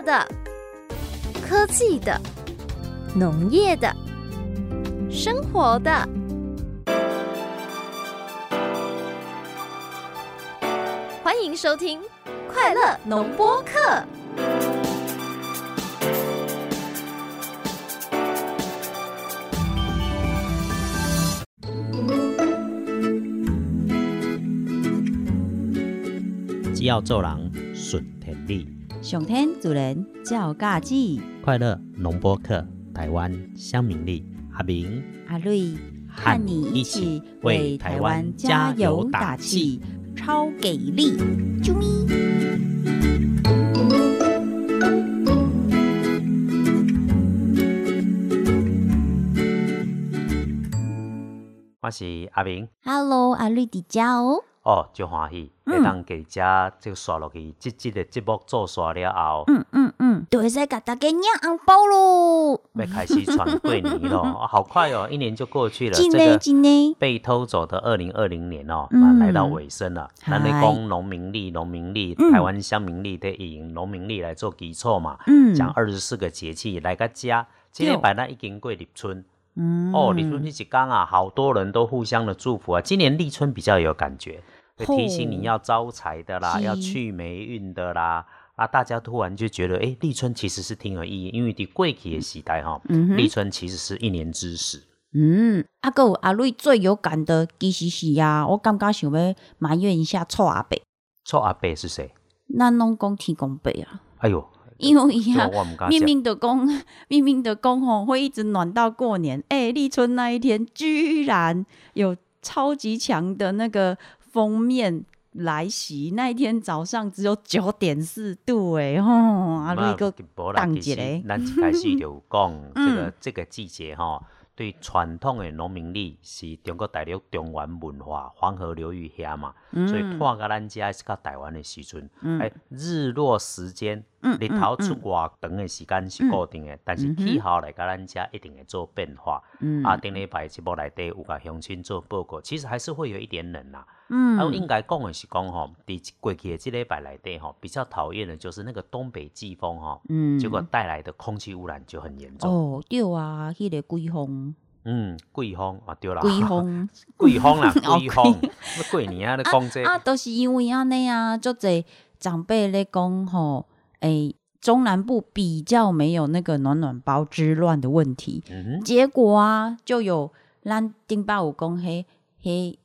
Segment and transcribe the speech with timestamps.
[0.00, 0.26] 的、
[1.46, 2.20] 科技的、
[3.14, 3.94] 农业的、
[5.10, 6.08] 生活的。
[11.22, 12.00] 欢迎收听
[12.52, 13.78] 《快乐农播课》。
[26.74, 28.77] 只要做人顺天理，
[29.08, 32.62] 上天主人照家己，快乐农播客，
[32.92, 34.22] 台湾乡民力，
[34.52, 35.72] 阿明阿瑞
[36.06, 39.80] 和你一起为台湾加油打气，
[40.14, 41.16] 超给力！
[41.62, 41.86] 啾咪！
[51.80, 54.44] 我是阿明 Hello，阿瑞迪家哦。
[54.68, 55.50] 哦，就欢喜，
[55.82, 56.42] 当给遮
[56.78, 62.60] 就刷落去，即即个节目做刷了后，嗯嗯嗯，就会使甲大家领红包咯。
[62.74, 68.86] 要开始传过年咯， 哦好快哦，一年就过去了，真的这个真的，被偷走的二零二零年哦，
[69.18, 70.10] 来到尾声了。
[70.16, 77.46] 咱咧嗨讲农民历，农民历，嗯台湾乡民历得以农民历来做基础嘛，嗯，讲二十四个节气来个遮。
[77.72, 82.80] 今对礼拜咱已经过立春，嗯哦，立春这一天啊，好多人都互相的祝福啊。
[82.80, 84.42] 今年立春比较有感觉，
[84.78, 88.24] 会提醒你要招财的啦，要去霉运的啦。
[88.56, 94.82] 啊，大家突然就觉得，哎，立春其实是挺有意义，因为伫过去的时代哈，嗯立春其实是一年之始。
[95.12, 100.76] 嗯，啊，还有阿瑞最有感的其实是啊，我刚刚想要埋怨一下臭阿伯，
[101.24, 102.10] 臭阿伯是谁？
[102.58, 104.44] 咱拢讲天公伯啊，哎呦，
[104.78, 105.48] 因为伊啊
[105.88, 106.04] 明。
[106.04, 106.68] 明的讲，
[107.08, 109.42] 明明的讲吼，会一直暖到过年。
[109.48, 113.96] 哎、立春那一天居然有超级强的那个
[114.30, 119.10] 封面来袭，那一天早上只有九点四度诶，吼，
[119.60, 123.12] 啊你个无啦，当其实一个咱一开始就有讲， 这个嗯。
[123.20, 124.22] 这个季节吼，
[124.56, 132.40] 对传统的农民历是中国大陆中原文化黄河流域遐嘛，所以嗯拖到咱家是到台湾的时阵，嗯。
[132.40, 139.42] 哎，日落时间嗯，日头出嗯外长的时间是固定的，但是气候来到咱遮一定会做变化。
[139.60, 139.82] 嗯。
[139.84, 143.86] 啊，顶礼拜节目内底有甲乡亲做报告，其实还是会有一点冷啦。
[144.08, 144.38] 嗯。
[144.38, 150.38] 啊，应该讲的是讲吼，伫过去的这礼拜内底吼，比较讨厌的就是那个东北季风吼，嗯。
[150.38, 152.50] 结果带来的空气污染就很严重。
[152.50, 154.54] 哦对啊，迄、个季风。
[154.84, 156.88] 嗯，桂风啊，对啦，鬼风。
[157.16, 161.84] 桂风啦， 哦桂风，那过年啊，咧讲这啊，都、是因为安尼啊，足侪
[162.18, 163.66] 长辈咧讲吼，
[164.00, 170.32] 诶、中南部比较没有那个暖暖包之乱的问题，嗯，结果啊，就有
[170.64, 172.06] 咱顶巴有讲嘿
[172.42, 172.78] 嘿。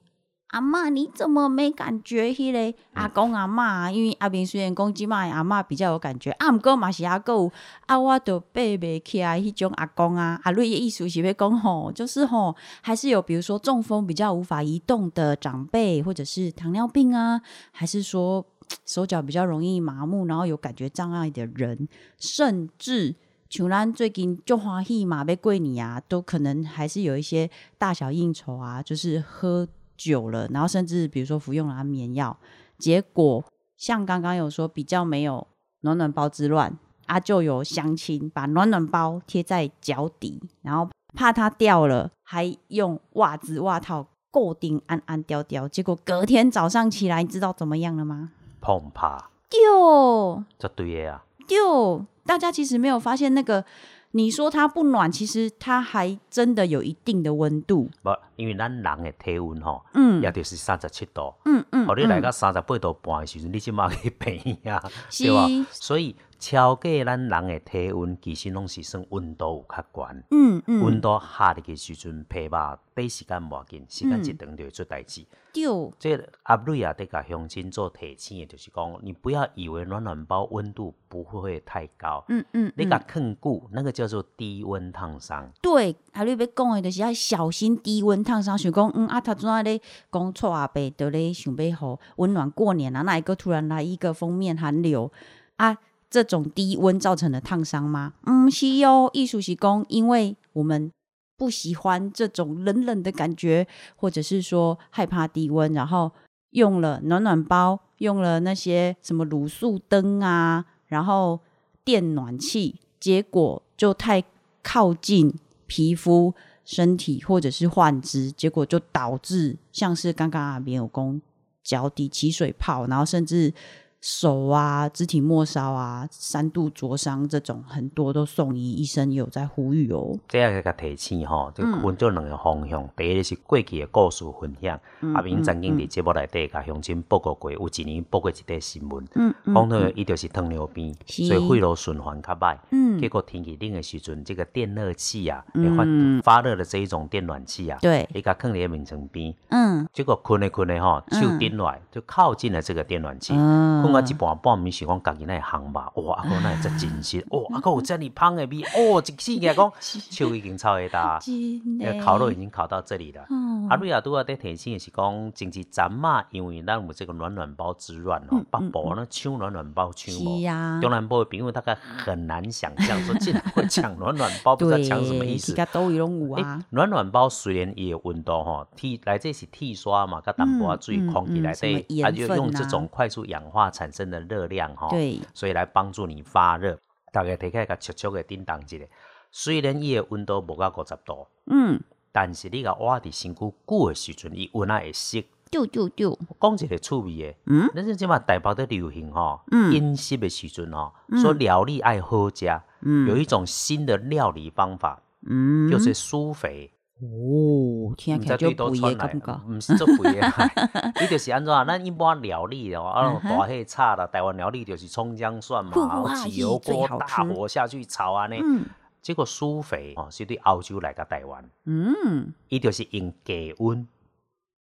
[0.49, 2.31] 阿嬷，你怎么没感觉？
[2.31, 7.51] 迄、个阿公阿嬷，因为阿明虽然讲即摆阿嬷比较有感觉，啊，毋过嘛是阿有
[7.87, 10.39] 啊，我都爬袂起来迄种阿公啊。
[10.43, 17.41] 阿瑞的意思是要讲吼，就是吼，还是有比如说中风比较无法移动的长辈，或者是糖尿病啊，
[17.71, 18.45] 还是说
[18.85, 21.87] 手脚比较容易麻木，然后有感觉障碍的人，
[22.17, 23.15] 甚至
[23.49, 32.37] 琼兰最近就欢喜嘛，要过年啊，都可能还是有一些大小应酬啊，就是喝酒了，然后甚至比如说服用了安眠药，
[32.77, 33.43] 结果
[33.77, 35.47] 像刚刚有说比较没有
[35.81, 48.31] 暖暖包之乱啊，就有相亲把暖暖包贴在脚底，然后怕它掉了，还用袜子袜套固定安安雕雕，结果隔天早上起来，你知道怎么样了吗？
[48.63, 53.65] 碰怕，丢这对的啊，丢，大家其实没有发现那个，
[54.11, 57.89] 你说它不暖，其实它还真的有一定的温度。
[58.01, 60.21] 不，因为咱人的体温吼，嗯。
[60.21, 62.21] 也就是三十七度，嗯嗯，哦，你来嗯。
[62.21, 65.25] 到三十八度半的时候，你即马去病啊，是。
[65.25, 65.67] 对吧？
[65.69, 70.23] 所以超过咱人的体温，其实拢是算温度有较悬。
[70.31, 75.25] 嗯嗯，温度下入去的时阵，皮肉短时间无要紧，时间嗯一长就会出代志。
[75.53, 75.63] 对，
[75.97, 85.49] 这个阿瑞啊，得甲乡亲做提醒的，就是讲，你不要以为暖暖包温度不会太高，嗯嗯，你嗯甲坑固那个叫做低温烫伤。
[85.61, 88.57] 对，阿瑞要讲的就是要小心低温烫伤。
[88.57, 89.79] 想讲，嗯啊，头拄仔咧
[90.11, 95.09] 讲错阿伯，就咧想要互温暖过年啊，那一个突然来一个封面寒流
[95.55, 95.77] 啊，
[96.13, 98.13] 这种低温造成的烫伤吗？
[98.27, 100.91] 嗯，是哦，艺术是工，因为我们
[101.35, 106.11] 不喜欢这种冷冷的感觉，或者是说害怕低温，然后
[106.51, 111.39] 用了暖暖包，用了那些什么卤素灯啊，然后
[111.83, 114.23] 电暖气，结果就太
[114.61, 115.33] 靠近
[115.65, 121.19] 皮肤、身体或者是患肢，结果就导致像是刚刚阿边有工
[121.63, 123.51] 脚底起水泡，然后甚至
[124.03, 130.19] 手啊、肢体末梢啊、三度灼伤这种，很多都送医，医生也有在呼吁哦。
[130.27, 132.85] 这样个提醒吼，就分做两个方向。
[132.97, 134.77] 第一个是过去的故事分享，
[135.15, 142.57] 阿明曾经伫节目内底甲乡亲报告过，有一年报过一则新闻，嗯讲到伊就是糖尿病，所以肺部循环较歹。
[142.71, 145.85] 嗯结果天气冷的时阵，这个电热器啊，会发
[146.21, 153.33] 发热的这一种电暖器啊，对，伊甲放伫眠床边，嗯结果困咧困咧吼，手顶落来就靠近了这个电暖器。
[153.93, 161.85] 嗯，困到一半半暝是，讲家己那会烘吧，哇，阿哥那会真真实，哇，阿哥有遮尔香的味，哦，一起起来讲， 手已经超会大，真的。
[161.85, 163.25] 呃烤肉已经烤到这里了。
[163.29, 163.67] 嗯。
[163.69, 170.41] 阿瑞亚拄啊在提醒的是讲，前一阵嘛，因为咱有这个暖暖包之乱哦，北部呢抢暖暖包抢无。
[170.81, 175.47] 中南部的朋友大概很难想象说竟然会抢暖暖包， 不知道，抢什么意思。
[175.51, 175.53] 其。
[175.53, 176.61] 他都有啊。
[176.71, 182.67] 暖暖包虽然也有温度吼，替来这是替刷嘛，甲淡薄仔水嗯空气内嗯什么底，啊就用这啊。
[182.67, 186.77] 种快速氧化产生的热量吼，对，所以来帮助你发热。
[187.11, 188.77] 大家摕起来甲速速的叮当一下，
[189.31, 191.79] 虽然伊的温度无到五十度，嗯，
[192.11, 195.25] 但是你甲挖伫身躯久的时阵，伊温啊会熄。
[195.51, 199.71] 丢丢丢，讲一个趣味的，嗯，咱是即马台北的流行吼，嗯。
[199.71, 200.91] 阴湿的时阵吼，
[201.21, 202.47] 说料理爱好食，
[202.81, 203.07] 嗯。
[203.07, 206.72] 有一种新的料理方法，嗯，就是苏肥。
[207.03, 210.27] 哦，听起来就毋知对倒不一传来样感觉，，唔是做肥的，
[211.03, 211.53] 伊就是安怎？
[211.67, 218.39] 咱一般料理哦，啊，大火炒啦，台湾料理就是葱姜蒜嘛，然后哈起油锅大火下去炒安尼。
[218.43, 218.65] 嗯。
[219.01, 223.85] 结果苏肥哦，是对澳洲来甲台湾，嗯，伊就是用低温、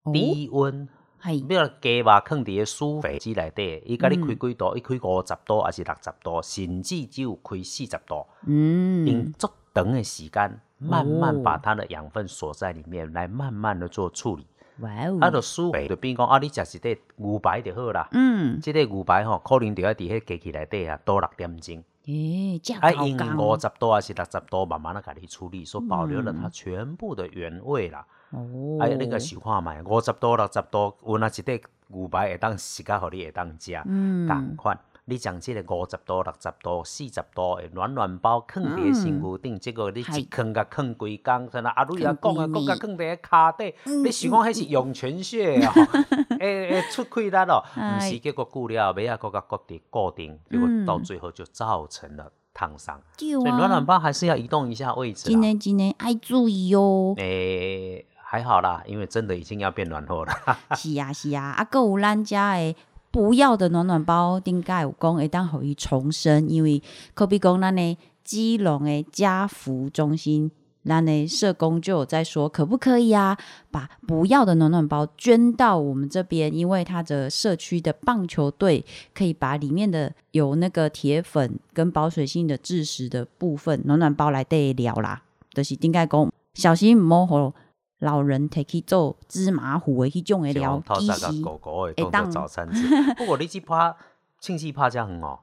[0.02, 0.90] 哦，低温，
[1.24, 4.26] 系，你若鸡肉放伫个苏肥之内底，伊甲你嗯。
[4.28, 4.76] 开几度？
[4.76, 9.06] 伊开五十度还是六十度，甚至只有开四十度，嗯。
[9.06, 14.48] 用，足长的时间，慢慢哦把它的养分锁在里面，来慢慢的做处理。
[14.80, 18.08] 哇啊，哦，就苏肥就变讲啊，你食一块牛排就好啦。
[18.14, 28.04] 嗯，即、个牛排吼，可能就要伫迄机器内底啊多六点钟，诶，价啊，高用五十度还是六十度，慢慢的甲你处理，所保留了它嗯全部的原味啦。
[28.32, 34.80] 哦，哎、你个想看觅，五十度、六十度，有哪一块牛排会当食甲，互你会当食，嗯，共款。
[35.06, 44.04] 你将即个五十度、六十度、四十度的暖暖包放伫身躯顶，结果你一放甲放几工，像那阿瑞亚讲啊，讲甲放伫个骹底，嗯。
[44.04, 45.72] 你想讲迄是涌泉穴哦，
[46.40, 53.02] 诶诶出气力哦，毋哎是，结果久了尾啊，搁甲固定固定，结果到嗯最后就造成了烫伤。
[53.18, 55.32] 对所以暖暖啊，包还是要移动一下位置啦。
[55.34, 57.14] 真的真的爱注意哦。
[57.18, 60.32] 诶、还好啦，因为真的已经要变暖和了。
[60.78, 62.76] 是啊是啊，啊，搁有咱遮的
[63.12, 66.82] 不要的暖暖包，顶盖有讲会当互伊重生，因为
[67.14, 70.50] 可比讲咱的基隆的家福中心。
[70.84, 73.38] 咱的社工就有在说，可不可以啊？
[73.70, 85.22] 把不要的暖暖包捐到我们这边，因为他的社区的棒球队可以把里面的有那个铁粉跟保水性的致食的部分暖暖包来对聊啦。
[85.54, 87.54] 就是顶盖讲，小心唔好
[88.02, 92.88] 老人摕去做芝麻糊的迄种的料，透其实会当早餐吃。
[93.16, 93.96] 不过你去拍
[94.40, 95.40] 庆记拍遮远哦，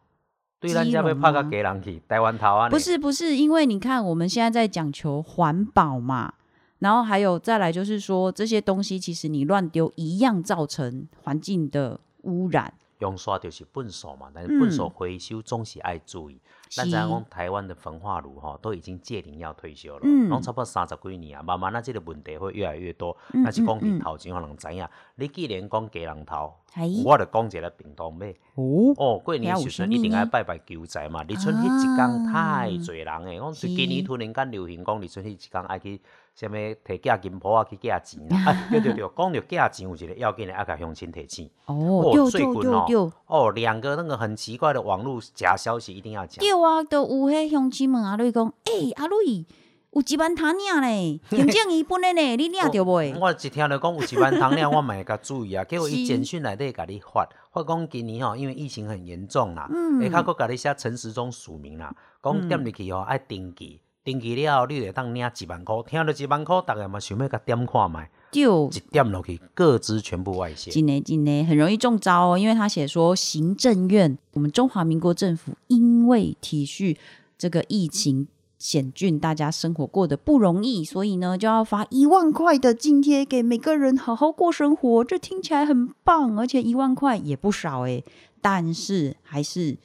[0.60, 2.68] 对咱遮要拍到家人去，台湾头啊。
[2.68, 6.34] 不，是不是，因为你看我们现在在讲求环保嘛，
[6.80, 12.74] 然后还有再来就是说这些东西其实你乱丢一样造成环境的污染。
[12.98, 16.40] 用刷就是粪扫嘛，但是嗯粪扫回收总是爱注意。
[16.70, 23.16] 咱是知影讲台湾的焚化炉吼都已经届龄要退休了，嗯拢差不多三十几年啊，慢慢啊，这个问题会越来越多。
[23.32, 28.38] 嗯但是讲伫头前，互人知影，你既然讲家人头，哎，我就讲一个平塘尾。
[28.54, 31.22] 哦，哦，过年时阵一定爱拜拜求财嘛。
[31.22, 36.00] 立春迄一天啊太侪人诶，讲是今年突然间流行讲立春迄一天爱去
[36.38, 38.52] 啥物摕寄金铺啊去寄钱啦。
[38.52, 41.50] 啊，对对对，讲着寄钱有一个要紧的，爱甲乡亲提钱。
[41.66, 43.12] 哦，对对最近哦对对。
[43.26, 46.38] 哦，两个那个很奇怪的网络假消息一定要讲。
[46.38, 49.44] 对啊，都有迄乡亲问阿瑞讲，诶、阿瑞
[49.90, 53.18] 有一万摊领咧，行政伊本的咧，你领 着袂？
[53.18, 55.64] 我一听着讲有一万糖领，我嘛会甲注意啊。
[55.68, 61.92] 结果伊简讯内底甲你发，发讲今年吼，因为疫情很严重啦，嗯下骹佫甲你写陈时中署名啦，
[62.22, 63.80] 讲点入去吼爱登记，
[64.12, 70.70] 登记了后你就当领一万块，听到一万块，大家嘛想要甲点看卖，就，一点落去，各自全部外泄。
[70.70, 76.96] 真的真的很容易中招哦，因为他写说行政院，我们中华民国政府因为体恤
[77.36, 78.28] 这个疫情。
[78.58, 85.04] 险峻，大家生活过得不容易，所以呢，就要发一万块的津贴给每个人好好过生活。
[85.04, 88.02] 这听起来很棒，而且一万块也不少诶，
[88.40, 89.78] 但是还是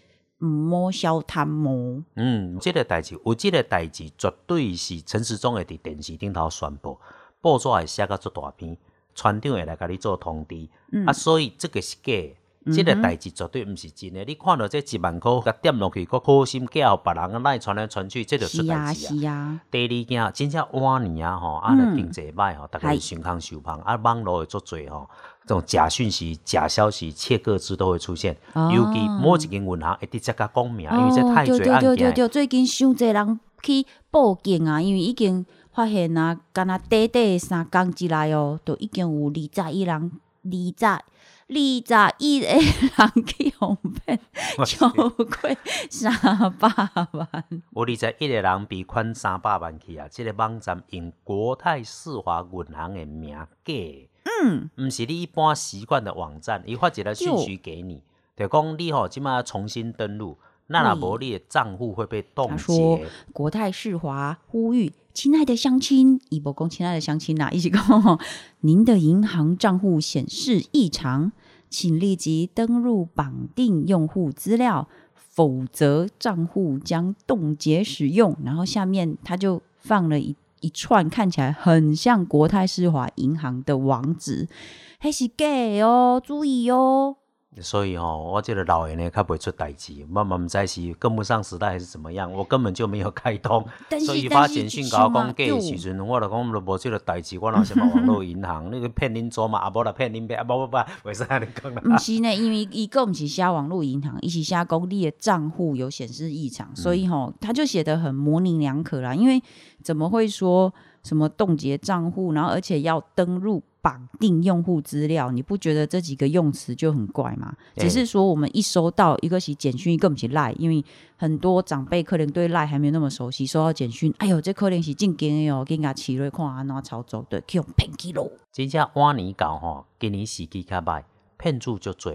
[0.44, 2.04] 唔摸小贪污。
[2.16, 7.00] 嗯，这个代志有即个代志，绝对是陈时中会伫电视顶头宣布，
[7.40, 8.78] 报纸会写到足大篇，
[9.16, 12.36] 船长会来甲你做通知，嗯啊，所以即个是假的。
[12.72, 14.24] 这个代志绝对毋是真诶。
[14.26, 18.94] 你看到这一万箍，甲点落去，搁好心寄互别人，啊，来传来传去，这就出代志啊。
[18.94, 25.10] 是啊，第二件，真正晚年啊吼，啊，嗯经济歹吼，大家嗨身康受胖，啊，网络会足侪吼，
[25.46, 28.38] 这种假讯息、假消息、切各自都会出现。
[28.54, 31.90] 哦尤其某一间银行一直接甲讲明，因为这太对对侪案件。
[31.90, 40.12] 对对对，最近伤侪人去报警啊，因为已经发现啊，敢若短短三工之内哦，都已经有二十一人，
[40.44, 41.04] 二十
[41.54, 44.20] 二十一个人去红骗，
[44.66, 45.14] 超过
[45.90, 46.14] 三
[46.58, 46.70] 百
[47.12, 47.28] 万。
[47.76, 50.08] 有二十一个人被款三百万去啊！
[50.12, 53.74] 这个网站用国泰世华银行的名假，
[54.44, 58.02] 嗯，毋是你一般习惯的网站，伊发一个讯息给你，
[58.36, 63.06] 就讲你吼即马重新登录，那若无你的账户会被冻他说结。
[63.32, 68.20] 国泰世华呼吁，亲爱的乡亲，伊无讲亲爱的乡亲啦，伊是讲
[68.62, 71.32] 您的银行账户显示异常，
[71.74, 78.38] 请立即登入绑定用户资料，否则账户将冻结使用。
[78.46, 84.48] 然后下面他就放了一一串看起来很像国泰世华银行的网址，
[85.00, 87.18] 嘿是 gay 哦，注意哦。
[87.62, 93.64] 所以吼、我这个老人呢，较袂出代志，我嘛毋知是跟不上时代还是怎么样， 我根本就没有开通，
[94.06, 101.82] 所以发简讯甲我讲假就的时阵，我就讲无这个代志，我哪什么网络 银行，那个骗恁做嘛，啊无啦骗恁爸，啊无无无，袂使安尼讲啦。
[101.86, 109.14] 毋 是呢，因为伊个毋是写网络银行，伊是写公你的账户有显示异常，所以吼，他就写的很模棱两可啦。
[109.14, 109.42] 因为
[109.84, 115.30] 怎么会说什么冻结账户，然后而且要登入绑定用户资料？
[115.30, 117.54] 你不觉得这几个用词就很怪吗？
[117.76, 120.84] 只是说我们一收到一个是简讯，一个不是赖，因为
[121.18, 131.04] 很多长辈可能对赖还没有那么熟悉，收到简讯，哎呦，这可能是正经的哦，给人家起瑞看安怎操作的，去用骗去咯，真正往年搞吼，今年时机较歹，
[131.38, 132.14] 骗子就多。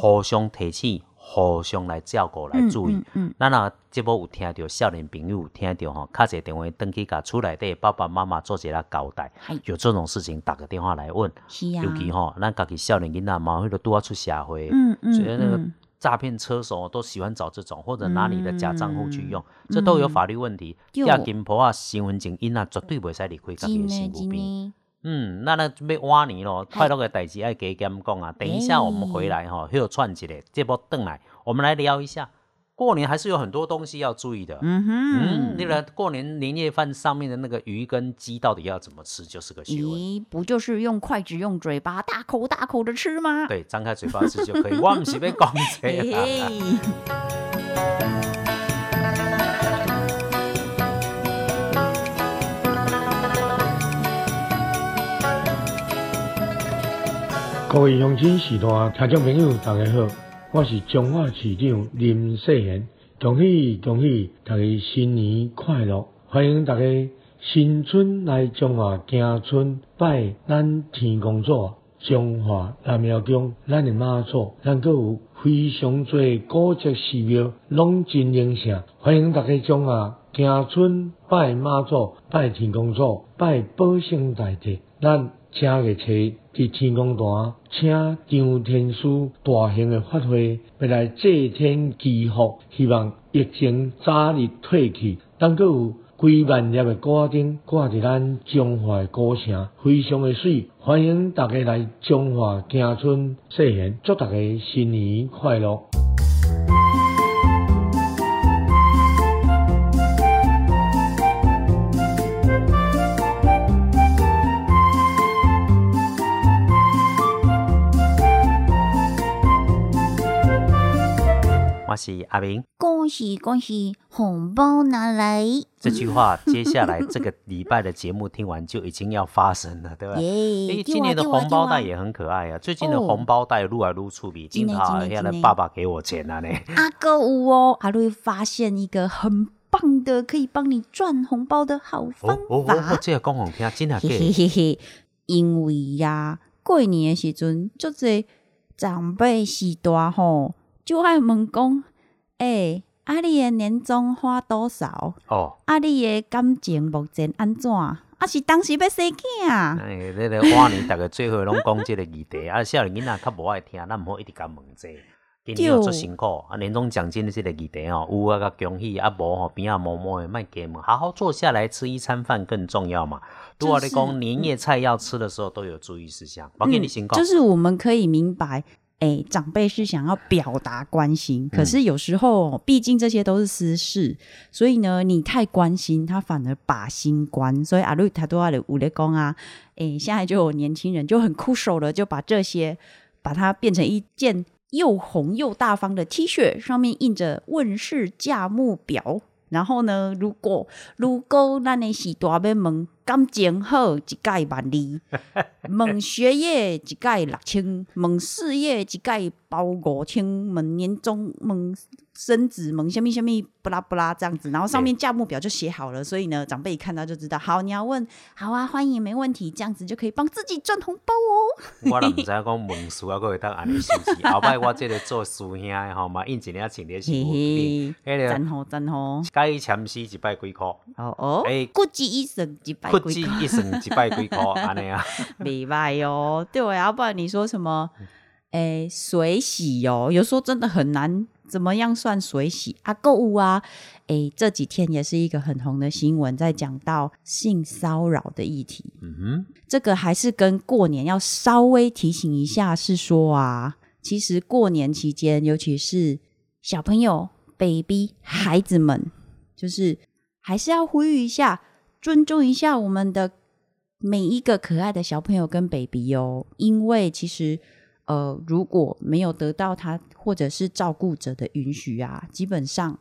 [0.00, 3.00] 互相提醒，互相来照顾来注意。
[3.38, 9.30] 咱若即部有听到少年朋友有听到吼，敲一个电话登去甲厝内底爸爸妈妈做一下交代，
[9.64, 11.30] 有这种事情打个电话来问。
[11.46, 20.76] 是啊，尤其吼，咱家己少年囡仔嘛，迄个拄啊出社会，嗯嗯所以那个嗯诈骗车手都喜欢找这种，或者拿你的假账户去用，嗯这都有法律问题。
[20.92, 24.72] 对亚金婆啊，身份证囡仔绝对袂使离开家己真的身边。
[25.02, 28.32] 的，嗯，那那要晚年咯，快乐的代志爱加减讲啊。
[28.38, 32.30] 等一下我们回来哈，又串起来这波邓来，我们来聊一下。
[32.74, 34.58] 过年还是有很多东西要注意的。
[34.62, 34.90] 嗯哼，
[35.20, 39.92] 嗯，那个过年年夜饭上面的那个鱼跟鸡到底要怎么吃，就是个学问。
[39.92, 43.46] 咦，不就是用筷子、用嘴巴大口大口的吃吗？
[43.46, 44.78] 对，张开嘴巴吃就可以。
[44.80, 45.88] 我唔是被讲这
[57.72, 60.06] 各位乡亲、士大听众朋友，大家好，
[60.52, 62.86] 我是中华市长林世贤，
[63.18, 66.06] 恭喜恭喜大家新年快乐！
[66.26, 66.84] 欢迎大家
[67.40, 78.82] 新春来中华行春拜咱天公祖，中华南庙宫咱的妈祖，咱阁有非常多古迹寺庙，拢真灵圣。
[78.98, 85.30] 欢迎大家中华行春拜妈祖、拜天公祖、拜保生大帝，咱。
[85.52, 86.04] 请个找
[86.54, 87.90] 伫天公坛，请
[88.26, 89.06] 张天师
[89.42, 95.18] 大型的发挥，要来祭天祈福，希望疫情早日退去。
[95.38, 100.68] 当阁有几万粒的歌灯挂伫咱中华的古城，非常的水。
[100.78, 105.82] 欢迎大家来中华行村细贤，祝大家新年快乐！
[121.92, 122.64] 我是阿明。
[122.78, 125.44] 恭喜恭喜，红包拿来！
[125.78, 130.16] 这句话，接下来这个礼拜的节目听完就已经要发生了，对吧？
[130.18, 132.56] 耶诶，今年的红包袋也很可爱啊！
[132.56, 136.48] 最近的哦红包袋撸来撸出比，真的经常真的真的要来爸爸给我钱了呢。
[136.76, 142.98] 阿哥五哦，阿瑞发现一个很棒的可以帮你赚红包的好方哦哦法哦，。
[143.02, 144.32] 这个讲好听，真的嘿嘿给。
[144.32, 144.78] 嘿嘿，
[145.26, 148.24] 因为呀，过年的时阵，就这
[148.78, 151.84] 长辈时大吼，就爱问讲，
[152.38, 155.14] 诶、啊你的年终花多少？
[155.28, 157.70] 哦，啊你的感情目前安怎？
[157.72, 159.48] 啊是当时要生囝？
[159.48, 164.98] 哎，那个往年大家最后拢讲即个议题， 啊，少年囡仔较无爱听，咱毋好一直甲问这个。
[165.44, 173.20] 今年有做辛苦，啊，年终奖金的这个议题哦，有啊个恭喜，啊无吼边啊摸摸的卖给问，好好坐下来吃一餐饭更重要嘛。
[173.58, 177.18] 如果你讲年夜菜要吃的时候，都有注意事项，我给你先讲。
[177.18, 178.62] 就是我们可以明白，
[179.02, 184.16] 诶，长辈是想要表达关心，可是有时候毕竟这些都是私事，
[184.52, 187.64] 所以呢，你太关心他，反而把心关。
[187.64, 189.34] 所以阿瑞他多阿的五雷公啊，
[189.74, 192.78] 哎，现在就有年轻人就很酷手了，就把这些
[193.22, 199.20] 把它变成一件又红又大方的 T 恤，上面印着问世价目表。
[199.48, 200.66] 然后呢，如果
[200.96, 205.00] 如果那你是大要问感情好，一届万二；
[205.68, 211.74] 问学业一届六千；问事业一届包五千；问年终问
[212.14, 213.30] 升职问什么什么
[213.62, 221.62] 不拉不拉这样子，然后上面价目表就写好了，所以呢，长辈一看到就知道，好，你要问，好啊，欢迎，没问题，这样子就可以帮自己赚红包哦。
[221.90, 224.30] 我都毋知影讲问事啊，佫会当安尼收钱。
[224.30, 230.64] 后摆我即个做师兄的吼嘛，印一领请咧是嘿无嘿，迄个真好真好，该签诗一百几箍，
[230.96, 235.02] 哦哦，诶估计医生一百骨子几块一算一百几箍安尼啊。
[235.38, 237.90] 明白哦，对啊，要不然你说什么？
[238.52, 242.92] 诶，水洗哦，有时候真的很难，怎么样算水洗啊？
[242.92, 243.62] 购物啊，
[244.08, 248.92] 诶，这几天也是一个很红的新闻，在讲到性骚扰的议题。
[249.00, 256.18] 嗯哼这个还是跟过年要稍微提醒一下，是说啊，其实过年期间，尤其是
[256.60, 259.10] 小朋友、baby 孩子们，
[259.56, 259.98] 就是
[260.42, 261.62] 还是要呼吁一下，
[262.02, 263.30] 尊重一下我们的
[263.98, 267.60] 每一个可爱的小朋友跟 baby 哦，因为其实
[268.06, 272.98] 呃，如果没有得到他或者是照顾者的允许啊，基本上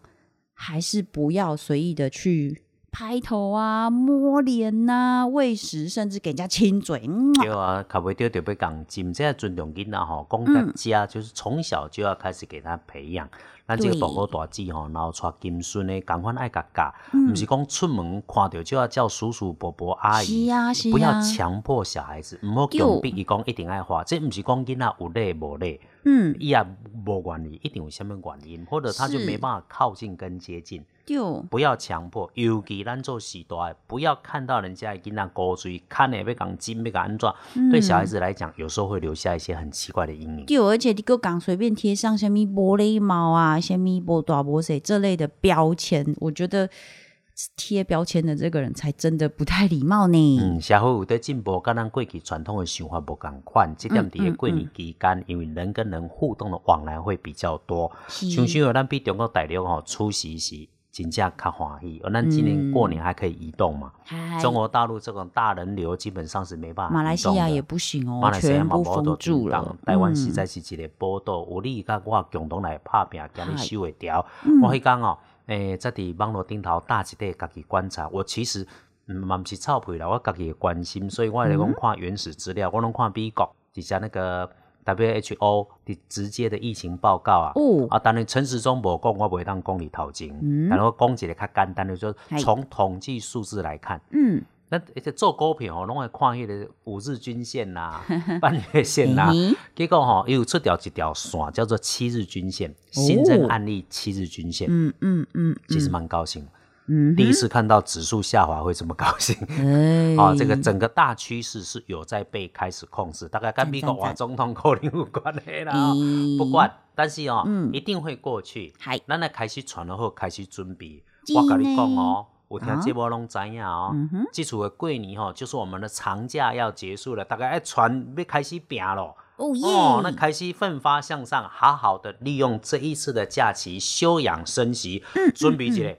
[0.53, 7.01] 还是不要随意的去拍头啊、摸脸呐、喂食，甚至给人家亲嘴。
[7.07, 13.27] 嗯，对啊，卡袂掉就要讲真正尊重囡仔吼，讲在家就是从小就要开始给他培养。
[13.71, 17.31] 咱这个对大哥大姐吼，然后带金孙的，赶快爱甲教，嗯。
[17.31, 20.45] 毋是讲出门看到就要叫叔叔伯伯阿姨。
[20.45, 26.65] 是啊，是啊，不要强迫小孩子，毋好强迫伊讲一定爱花，这毋是讲囡仔有礼无礼，嗯，伊也
[27.05, 30.83] 无愿意，一定有什么原因，或者他就没办法靠近跟接近。
[31.03, 31.17] 对，
[31.49, 37.33] 不要强迫，尤其咱做时代，不要看到人家的囡仔高追，看了要讲金要讲安怎，
[37.71, 40.45] 对小孩子来讲，有时候会留下一些很奇怪的阴影。
[40.45, 46.69] 对，而且你个讲随便贴上什么玻璃猫啊、什么波大波谁这类的标签，我觉得
[47.55, 50.39] 贴标签的这个人才真的不太礼貌呢。
[50.39, 53.73] 嗯，社会有在进步，跟咱过去传统的想法不共款。
[53.77, 62.01] 这点伫个过年期间，因为人跟人互动的往来会比较多，是像像有咱比中国大陆吼出席时，真正较欢喜。
[62.03, 63.91] 而咱今年过年还可以移动嘛？
[64.03, 69.75] 嗨中国大陆这种大人流基本上是没办法马来西亚也不行哦马，来西亚全部封住了。
[69.85, 74.25] 台湾实嗯在是一个宝岛，有你甲我共同来拍拼，今日收会掉。
[74.43, 78.07] 嗯我迄讲哦，诶、在伫网络顶头搭一块，家己观察。
[78.09, 78.67] 我其实
[79.07, 84.49] 嗯嘛毋是臭屁啦，我家己的关心，所以我来嗯讲看原始资料，我拢看美国底下那个
[84.85, 87.51] WHO 的直接的疫情报告啊。
[87.55, 90.29] 哦，啊，当然陈时中无讲，我袂当讲你头前。
[90.41, 98.01] 嗯但是我讲一个较简单的，就是从统计数字来看，嗯，那而且做股票吼，拢会看迄个五日均线啦、
[98.41, 99.31] 半月线啦。
[99.31, 106.51] 嘿结果吼，又出条一条线，叫做七日均线，新增案例七日均线，嗯嗯嗯，其实蛮高兴的。
[106.91, 109.35] 嗯第一次看到指数下滑会这么高兴。
[109.47, 110.15] 哎。
[110.21, 115.73] 哦，这个整个大趋势是有在被开始控制，大概跟美国赞赞瓦总统可能有关系啦、
[116.37, 117.71] 不管，但是哦，嗯。
[117.71, 118.73] 一定会过去。
[118.77, 118.99] 嗨。
[119.07, 121.01] 咱来开始传了后，开始准备。
[121.33, 123.91] 我跟你讲哦，有听这波拢知影哦。
[123.93, 124.25] 嗯哼。
[124.33, 129.15] 这次的过年吼，就是我们的长假要结束了，大概要传要开始拼了。
[129.37, 135.97] 哦耶，哦，那开始奋发向上，好好的利用这一次的假期休养生息，准备一个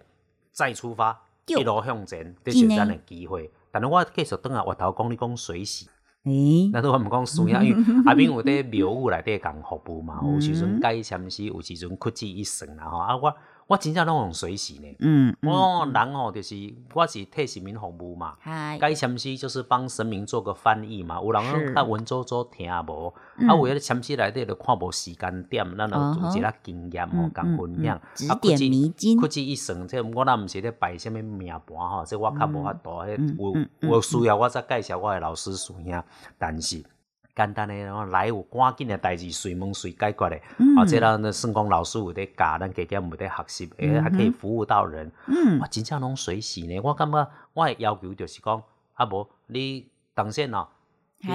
[0.52, 3.50] 再出发，一路向前，这是咱的机会。
[3.70, 5.88] 但是我继续等下回头讲，你讲水洗，
[6.24, 12.98] 诶，那都我们讲需要，因为 阿斌有在庙宇内底讲服务嘛，有时阵解签诗，有时阵屈指一算啦吼。
[12.98, 13.34] 啊，我
[13.66, 14.96] 我真正拢用水洗呢。
[14.98, 16.54] 嗯，我人吼就是
[16.92, 23.48] 我是替神明服务嘛，嗨，该签诗就是帮神明做个翻译嘛，有人较文绉绉听无，嗯。
[23.48, 27.96] 啊，有迄个签诗内底就看无时间点，咱就嗯哼有一个经验吼，嗯共分享。
[27.96, 28.00] 嗯。
[28.00, 28.10] 嗯。
[28.14, 29.18] 指点迷津。
[29.46, 36.04] 一算，这我若毋是咧摆什么名盘吼，这我较无法度，迄嗯有有需要我再介绍我的老师师兄，
[36.36, 36.84] 但是。
[37.34, 40.38] 简单的，然后来有赶紧的代志，随问随解决的。
[40.58, 45.10] 嗯啊，这咱的圣公老师有在教，咱加减有在学习，诶，还可以服务到人。
[45.28, 46.78] 嗯哇，真正拢随时呢。
[46.80, 48.62] 我感觉我的要求就是讲，
[48.94, 50.68] 啊无你当先哦，
[51.20, 51.28] 去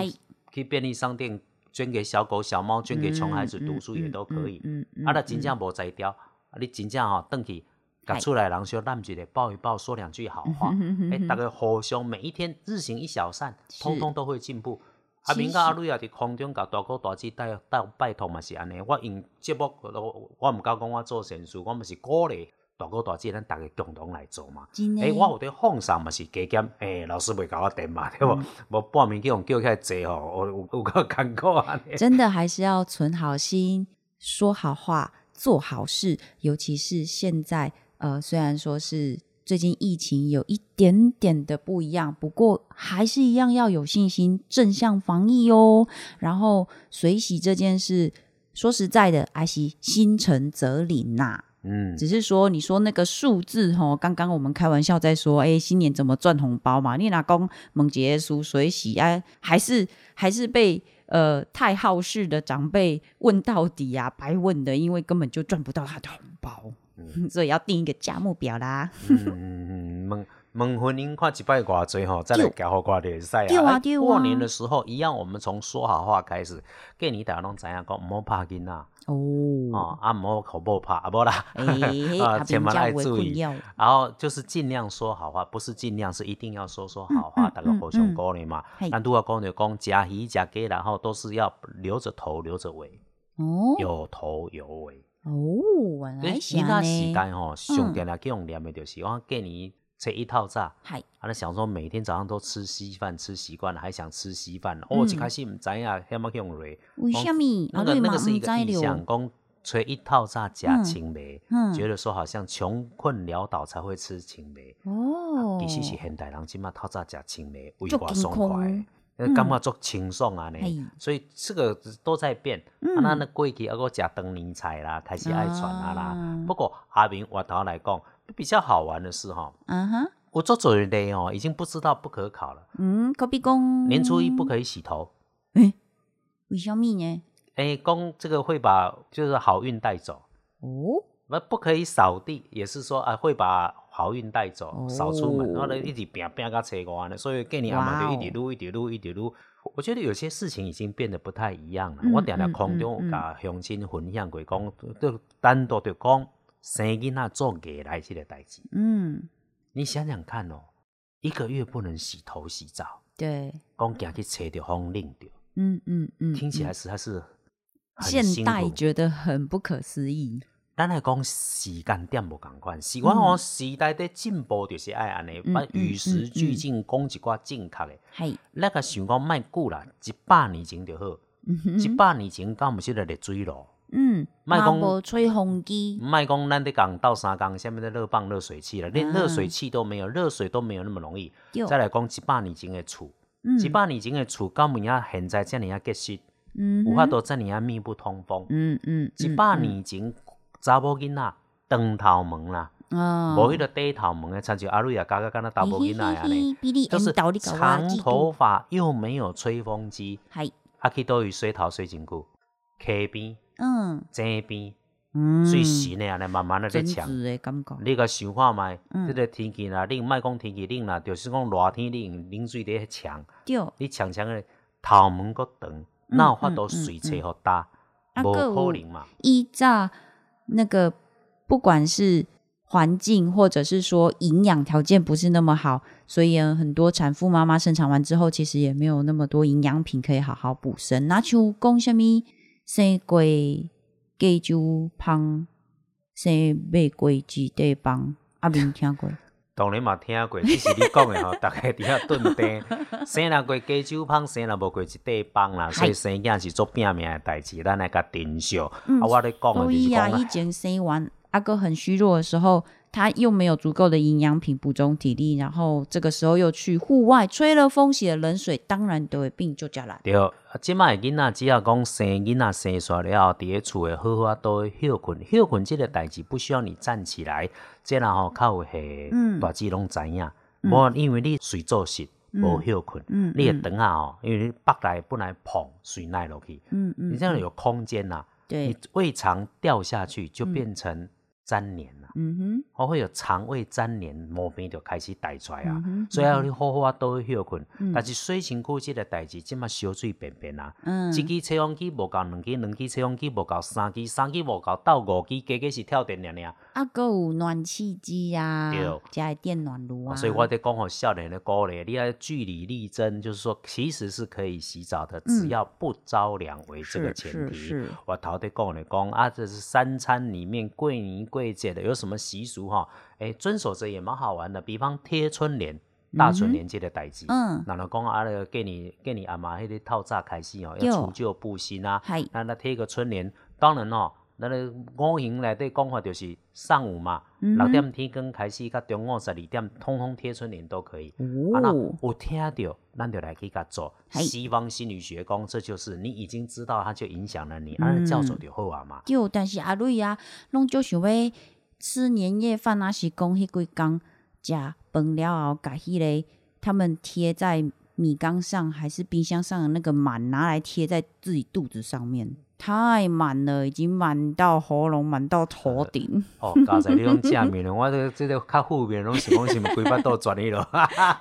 [0.52, 1.40] 去便利商店
[1.72, 4.62] 捐给小狗小猫，捐给穷孩子读书也都可以。
[4.64, 6.10] 嗯嗯，啊，那真正无才调，
[6.52, 7.66] 啊，你真正吼转去。
[8.06, 10.74] 甲厝内人小揽一个抱一抱，说两句好话，
[11.12, 14.82] 哎、大家互相每一天日行一小善，通通都会进步。
[15.28, 24.68] 阿明其甲阿瑞也伫空中甲大哥大姐带带拜托嘛是安尼，我用节目我我毋敢讲我做善事，我嘛是鼓励大哥大姐咱逐个共同来做嘛。
[24.72, 28.36] 真的、我有伫放上嘛是加减，诶、老师袂甲我电嘛，对无？
[28.36, 31.98] 嗯无、半暝叫人叫起来坐吼，我有有够艰苦安尼。
[31.98, 33.88] 真的还是要存好心，
[34.20, 36.18] 说好话，做好事。
[36.40, 45.88] 尤其是现在，呃，虽然说是最近疫情有一点点的不一样，不过还是一样要有信心，正向防疫哦。
[46.20, 48.12] 然后水洗这件事，
[48.54, 56.98] 说实在的，还是心诚则灵呐、嗯，只是说，你说那个数字吼，刚刚我们开玩笑在说，哎、新年怎么赚红包嘛？
[56.98, 66.74] 你拿公猛杰叔水洗啊，还是还是被呃太好事的长辈问到底啊，白问的，因为根本就赚不到他的红包，
[67.30, 68.90] 所以要定一个价目表啦。
[69.10, 73.42] 嗯嗯嗯，问问婚姻看一摆偌济吼，再来对交互我就会使啊。
[73.42, 76.64] 哎对啊对啊过年的时候一样，我们从说好话开始，
[77.00, 78.72] 过年大家拢知影讲，毋好拍囡仔
[79.06, 79.14] 哦，
[79.72, 81.46] 哦，啊，唔好互某拍啊，无啦，
[82.44, 83.40] 千万爱注意。
[83.76, 88.64] 然后就是尽量说好话，不是尽量，是一定要说说好话，嗯大家互相嗯鼓励嘛。
[88.80, 93.00] 嘿咱拄啊讲就讲，食鱼食鸡，然后都是要留着头留着尾，
[93.38, 95.04] 哦有头有尾。
[95.28, 100.72] 哦，原来是其他时安尼，间吼，上定来叫用念的就是，我过年初一套早。
[100.82, 104.80] 嗨，啊，那想说每天早上都吃稀饭，吃习惯了，还想吃稀饭。
[104.90, 107.70] 哦，嗯一开始唔知影，遐么用瑞，为什么？
[107.74, 109.30] 那个啊那个是一个不知了意向，讲
[109.64, 114.74] 初一透早吃嗯青梅，嗯觉得说好像穷困潦倒才会吃青梅。
[114.84, 118.86] 哦，其实是现代人即马透早食青梅，胃足瓜爽快，
[119.34, 120.92] 感觉足清爽啊嘿呢。
[121.00, 122.64] 所以这个都在变。
[122.82, 126.44] 嗯啊，咱那过去啊，个食当年菜啦，开始爱传啊啦啊。
[126.46, 128.02] 不过阿明我头来讲，
[128.36, 132.68] 比较好玩的是哈，嗯哼，我做做人的哦，已经不知道不可考了。
[132.78, 135.12] 嗯，可比讲年初一不可以洗头，
[136.50, 137.24] 为什么呢？
[137.56, 140.24] 哎，公这个会把就是好运带走。
[140.60, 149.34] 哦，那不可以扫地，也是说啊，会把好运带走，少出门，然后呢一直拼拼到车关的，所以过年阿妈就一直撸，一直撸，一直撸。
[149.76, 152.04] 我觉得有些事情已经变得不太一样了。
[152.04, 156.28] 嗯我定定嗯空中甲乡亲分享过，讲就单独就讲
[156.62, 158.62] 生囡仔做艺来这个代志。
[158.72, 159.28] 嗯，
[159.74, 160.62] 你想想看哦，
[161.22, 167.24] 一个月不能洗头洗澡，对，讲惊去吹着风冷着，嗯嗯嗯，听起来嗯实在是
[167.96, 170.40] 很现代觉得很不可思议。
[170.78, 177.94] 咱来讲时间点无共款，是我讲时代的进步就是爱安尼，把嗯嗯与时俱嗯进，讲一寡正确的。
[178.14, 189.14] 嘿，咱个想讲卖久啦，一百年前就好，嗯一百年前敢毋是咧热水炉，嗯，嘛莫讲无吹风机，卖讲咱伫讲倒三工，下面的热棒热水器了，连啊。
[189.14, 191.34] 热水器都没有，热水都没有那么容易。
[191.52, 191.66] 对。
[191.66, 193.10] 再来讲一百年前的厝，
[193.42, 193.60] 嗯。
[193.60, 196.20] 一百年前的厝，到尾啊现在遮尔啊结实，
[196.54, 198.46] 嗯有法度遮尔啊密不通风。
[198.50, 200.14] 嗯嗯，一百年前
[200.62, 201.34] 查某囡仔
[201.70, 202.72] 长头毛啦。
[202.90, 206.56] 啊，无迄个短头毛诶，亲像阿瑞啊，加个敢若查某囡仔安尼，
[206.88, 212.26] 就是长头发又没有吹风机，系，啊去倒去洗头洗真久，
[212.80, 214.02] 溪边、嗯。
[214.10, 214.74] 井边，
[215.12, 217.10] 嗯，水神的安尼慢慢的在真呛。
[217.10, 219.06] 挚的感觉，你甲想看觅，嗯。
[219.06, 224.42] 即个天气啦，冷，莫讲天气冷啦，就是讲热天冷，冷水伫呛，对，你呛呛的
[224.82, 227.68] 头毛搁长，哪有法度水吹互搭？
[228.24, 229.04] 无可能嘛。
[229.18, 229.90] 依照
[230.48, 230.94] 那个
[231.48, 232.26] 不管是
[232.64, 241.08] 环境或者是说营养条件不是那么好，所以，很多产妇妈妈生产完之后，其实也没有那么多营养品可以好好补身。
[241.08, 242.02] 那就讲什么
[242.66, 245.48] 生过鸡酒芳，
[246.16, 249.10] 生马过几对帮，阿明听过。
[249.58, 252.64] 当然嘛听过，只是你讲的吼， 大家伫遐炖蛋，
[253.08, 258.60] 生若过加酒芳，生若无过一块芳啦，所以生囝是做拼命的代志，咱来甲珍惜。
[258.60, 258.70] 啊，
[259.02, 270.00] 我咧讲的就是啊，讲以前生完阿哥很虚弱的时候，他又没有足够的营养品补充体力，然后这个时候又去户外吹了风洗了冷水，当然都会病就加来。
[270.04, 277.50] 对，啊，即摆的囡仔只要讲生囡仔生出来了后，伫咧厝诶好好啊都休困，休困即个代志不需要你站起来，
[277.84, 279.40] 这然后较有系嗯。
[279.40, 280.30] 大姊拢知影。
[280.62, 288.68] 无、因为你睡做事无休困，嗯你的肠啊哦，因为你腹内本来捧水耐落去，你这样有空间呐、对。
[288.68, 291.08] 你胃肠掉下去就变成
[291.48, 295.82] 粘连啊，嗯哼哦会有肠胃粘连毛病就开始带出来啊。
[295.86, 297.66] 嗯所以要你好好啊多休困。
[297.94, 300.74] 但是水清区即个代志，即马小水便便啊。
[300.84, 306.54] 嗯，一支吹风机无够两支，两支吹风机无够三支，三支无够到五支，加加是跳电尔尔。
[306.74, 317.54] 啊，还有暖气机啊对，加电暖炉啊，所以我在讲吼，少年的鼓励，你要据理力争，就是说其实是可以洗澡的，只要不着凉为这个前提。
[317.54, 322.88] 是，我头在讲的讲啊，这是三餐里面贵泥贵节的有什么习俗哈？
[323.20, 325.80] 哎，遵守着也蛮好玩的，比方贴春联。
[326.18, 341.10] 大春联这个代志，嗯，然后讲啊，那个给你给你阿妈迄个套炸开始哦，要除旧布新啊，那那贴个春联，当然哦，咱个五行内底讲法就是上午嘛，嗯六点天光开始，到中午十二点，通通贴春联都可以。
[341.54, 343.94] 啊，那哦，有听到，咱就来去甲做。
[344.12, 349.02] 西方心理学讲，这就是你已经知道它就影响了你，嗯啊，照做就好啊嘛。
[349.06, 350.18] 就，但是阿瑞啊，
[350.52, 351.32] 拢就想要
[351.80, 354.00] 吃年夜饭，啊是讲迄几工
[354.44, 354.54] 食
[354.92, 356.28] 饭了后，甲迄个
[356.62, 366.24] 他们贴在米缸上还是冰箱上的那个满拿来贴在自己肚子上面，太满了，已经满到喉咙，满到头顶。
[366.42, 370.62] 哦，刚才你讲正面了，我这个这个较负面，拢是讲是不是规巴都转去了。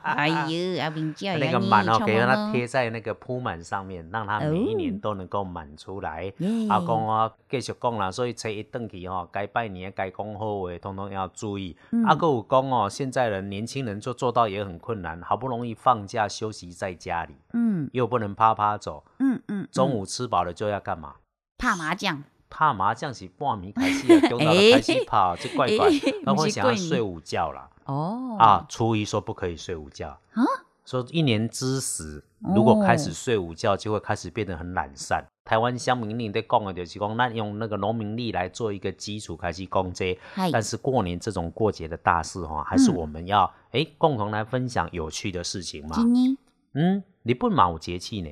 [0.02, 6.24] 哎呦，阿明叫那个满哦，给它贴在那个铺满上面，让它每一年哦都能够满出来。
[6.38, 11.76] 耶阿公啊，继续讲啦，所以初一顿去吼，该拜年、该讲好话，通通要注意。
[11.90, 21.14] 嗯阿哥有讲哦，现在人年轻人做做到也很困难，好不容易放假休息在家里，嗯又不能啪啪走，嗯嗯，中嗯午吃饱了就要干嘛？
[21.58, 25.92] 拍麻将，拍麻将是半暝开始啊， 中到开始跑，这怪怪哎，
[26.24, 27.68] 那会想要睡午觉啦。
[27.84, 28.36] 哦。
[28.38, 30.08] 啊，初一说不可以睡午觉。
[30.32, 30.44] 啊，
[30.84, 32.22] 说一年之时，
[32.54, 35.24] 如果开始哦睡午觉，就会开始变得很懒散。
[35.44, 42.96] 台湾乡民令在讲的就是讲，那用那个农民历来做一个基础开始讲这，嗨，但是过年这种过节的大事哈，还是嗯。
[42.96, 45.96] 我们要哎、共同来分享有趣的事情嘛。
[46.74, 48.30] 嗯，日本嘛有节气呢，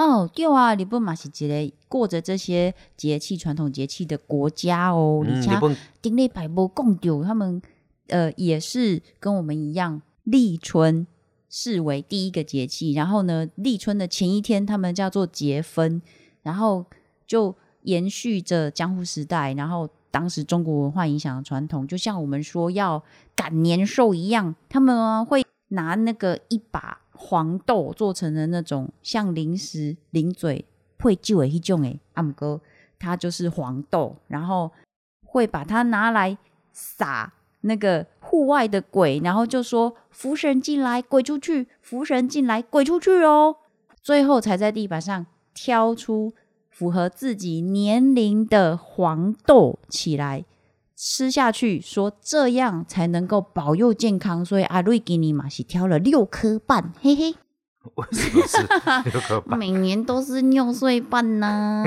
[0.00, 5.22] 哦，对啊，日本嘛是一个过着这些节气、传统节气的国家哦。
[5.26, 7.60] 嗯，而且日本顶礼拜无讲到，他们
[8.08, 11.06] 呃也是跟我们一样，立春
[11.50, 16.00] 视为第一个节气，然后呢，立春的前一天他们叫做节分，
[16.44, 16.86] 然后
[17.26, 23.02] 就延续着江户时代，然后当时中国文化影响的传统，就像我们说要
[23.36, 30.64] 赶年兽一样，他们啊会拿那个一把黄豆做成的那种像零食零嘴
[30.96, 32.58] 配酒的迄种诶，阿姆哥
[32.98, 34.72] 它就是黄豆，然后
[35.26, 36.38] 会把它拿来
[36.72, 37.30] 撒
[37.60, 43.56] 那个户外的鬼，然后就说福神进来，鬼出去；福神进来，鬼出去哦。
[44.02, 46.32] 最后才在地板上挑出
[46.70, 50.46] 符合自己年龄的黄豆起来
[51.02, 54.44] 吃下去，说这样才能够保佑健康。
[54.44, 57.34] 所以阿瑞给你嘛是挑了六颗半，嘿嘿，
[57.96, 59.56] 为什么是六颗半？
[59.58, 61.86] 每年都是六岁半呢。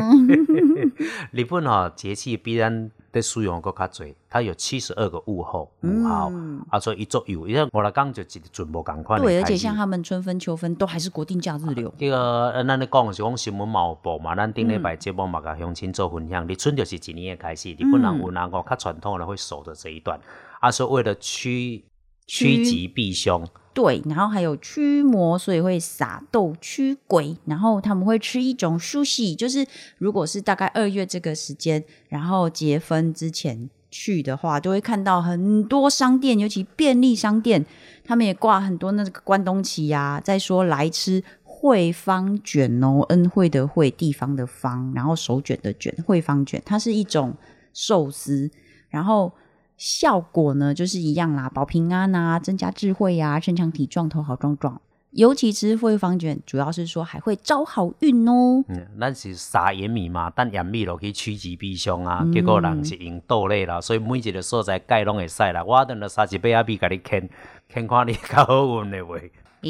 [1.32, 6.30] 日本哦，节气比咱的使用搁较侪，它有七十二个物候物号。
[6.34, 11.94] 嗯，啊，所以一做有，因为我来讲就一准无共款的对，而且像他们春分、秋分都还是国定假日流。
[11.98, 16.46] 这个呃咱咧讲的是讲新闻嘛有报嘛，咱顶礼嗯拜节目嘛甲乡亲做分享。
[16.48, 20.20] 立春就是一年的开始，日本人有那个较传统的会守着这一段，
[20.60, 21.86] 啊，所以为了趋
[22.26, 29.66] 趋趋吉避凶，对，然后还有驱魔，所以会撒豆驱鬼，然后他们会吃一种苏喜，就是
[29.98, 37.66] 如果是大概二月这个时间，然后结婚之前去的话，就会看到很多商店，尤其便利商店，
[38.04, 47.36] 他们也挂很多那个关东旗呀、再说来吃惠方卷哦，恩惠的惠，地方的方，然后手卷的卷，惠方卷，它是一种
[47.74, 48.50] 寿司，
[48.90, 49.34] 然后。
[49.78, 54.82] 效果呢，就是一样啦，保平安啊，增加智慧啊，身强体壮，头好壮壮。
[55.12, 58.64] 尤其吃惠方卷，主要是说还会招好运哦。
[58.68, 65.64] 嗯，咱是撒盐米嘛，但盐米落去趋吉避凶啊，结果人是用豆类啦，所以每一个所在盖拢会使啦。
[65.64, 67.30] 我等下三一杯仔米甲你牵，
[67.70, 69.16] 牵看你 较好运的话，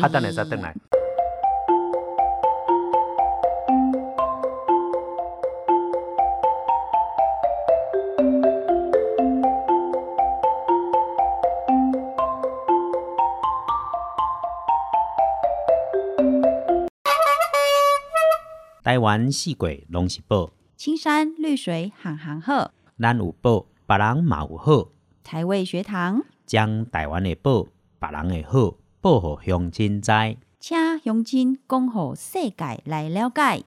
[0.01, 0.73] 啊，等下再等来。
[18.83, 22.69] 台湾四季拢是宝，青山绿水行行好，
[22.99, 24.89] 咱有宝，别人嘛有好，
[25.23, 27.65] 台味学堂，将台湾的宝，
[27.97, 30.11] 别人的好，报互乡亲知。
[30.59, 33.63] 请乡亲讲互世界来了解。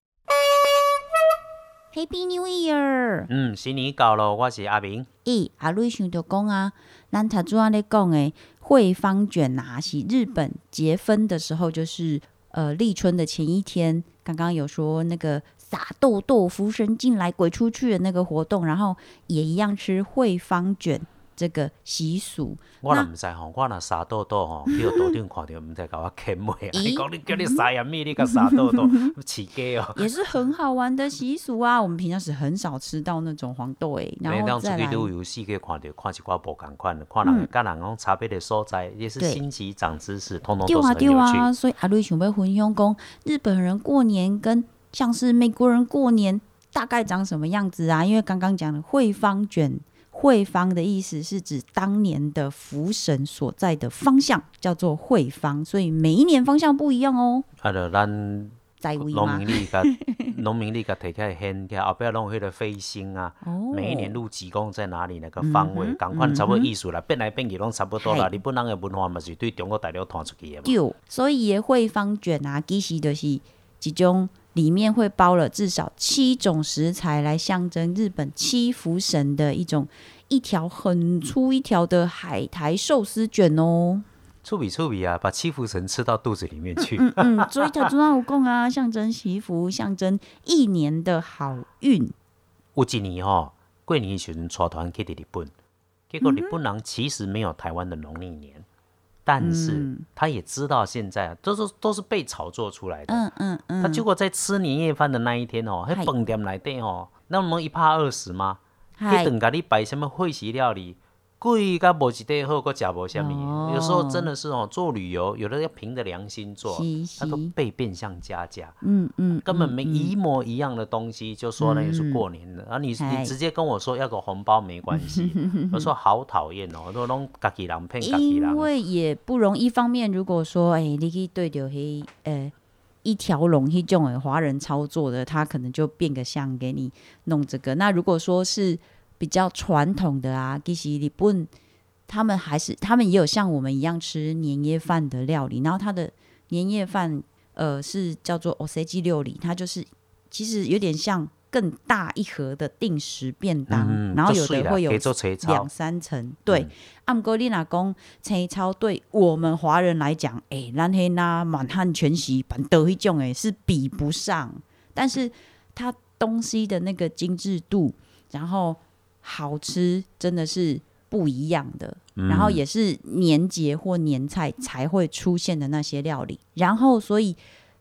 [1.94, 3.24] Happy New Year！
[3.30, 5.06] 嗯，新年到咯，我是阿明。
[5.24, 6.74] 咦，阿瑞想着讲啊，
[7.10, 18.96] 咱头拄仔咧讲诶，惠方卷啊，是日本结婚的时候，就是呃立春的前一天，刚刚有说那个撒豆豆，福神进来，鬼出去的那个活动，然后
[19.28, 21.00] 也一样吃惠方卷。
[21.36, 22.56] 这个习俗。
[22.80, 26.80] 我若毋知吼，我若沙豆豆吼，去互桌顶看到，毋知甲我牵袂啊！
[26.82, 28.84] 你讲你叫你撒盐米，你甲沙豆豆，
[29.22, 29.92] 饲鸡哦。
[29.98, 31.80] 也是很好玩的习俗啊！
[31.80, 41.54] 我们平常时很少吃到那种黄豆诶， 然后再来出去旅游世界看到，看一寡无共款的，看人甲人讲差别的所在，也是新奇长知识，通通都是很有对啊，趣。
[41.54, 46.40] 所以阿瑞想要分享讲，日本人过年跟像是美国人过年
[46.72, 48.04] 大概长什么样子啊？
[48.04, 49.78] 因为刚刚讲的惠方卷，
[50.18, 57.44] 惠方的意思是指当年的福神所在的方向叫做惠方，所以每一年方向不一样哦。
[57.60, 58.08] 啊，就咱
[59.10, 59.46] 农民？
[59.46, 59.82] 历 甲
[60.38, 68.28] 农民历甲摕起来掀起来，后壁拢有迄个飞星啊，哦，每一年入几宫在哪里那个方位，嗯哼共款差不多意思啦，变来变去拢差不多啦。
[68.30, 70.62] 嘿日本人的文化嘛是对中国大陆传出去的嘛。
[70.64, 79.86] 对，所以的惠方卷啊，其实就是一种里面会包了至少七种食材，来象征日本七福神的一种
[80.28, 84.02] 一条很粗一条的海苔寿司卷哦。
[84.42, 86.96] 趣味趣味啊，把七福神吃到肚子里面去。
[86.96, 92.10] 嗯嗯，所以它中央有讲啊，象征祈福，象征一年的好运。
[92.74, 93.52] 有一年吼、
[93.84, 95.46] 过年的时阵带团去伫日本，
[96.10, 98.64] 结果日本人其实没有台湾的农历年，
[99.28, 103.12] 但是嗯他也知道现在啊都是都是被炒作出来的。
[103.12, 108.58] 嗯嗯嗯，他结果在吃年夜饭的那一天哦，嗨迄饭店内底哦，那么一怕二十吗？
[108.96, 110.96] 嗨迄顿甲你摆什么会席料理，
[111.38, 113.32] 贵甲无一块好，搁食无啥物。
[113.32, 118.72] 哦有时候真的是哦，做旅游有的要凭着良心做，是那都被变相加价。
[118.80, 125.30] 嗯嗯，根本没一模一样的东西，就说那也是过年的，然后你你直接跟我说要个红包没关系，
[125.72, 129.66] 我说好讨厌哦，都拢家己人骗家己人，因为也不容易。
[129.66, 132.50] 一方面，如果说，哎、你去对着迄呃
[133.02, 136.90] 一条龙迄种诶华人操作的，他可能就变个相给你
[137.24, 137.74] 弄这个。
[137.74, 138.78] 那如果说是
[139.18, 141.46] 比较传统的啊，其实日本
[142.06, 146.10] 他们还是他们也有像我们一样吃年夜饭的料理，然后他的
[146.50, 147.22] 年夜饭
[147.54, 149.84] 呃是叫做 o s e g i 料理，它就是
[150.30, 154.90] 其实有点像更大一盒的定时便当，嗯，然后有的会有
[155.48, 156.60] 两，三层，对。
[156.62, 156.70] 嗯
[157.06, 164.52] 按过你若讲青超，对我们华人来讲，诶、咱黑那满汉全席板豆一种，诶，是比不上。
[164.92, 165.30] 但是
[165.72, 167.94] 它东西的那个精致度，
[168.32, 168.74] 然后
[169.28, 171.96] 好吃，真的是不一样的。
[172.14, 176.38] 嗯然后也是年节或年菜才会出现的那些料理。
[176.54, 177.36] 然后，所以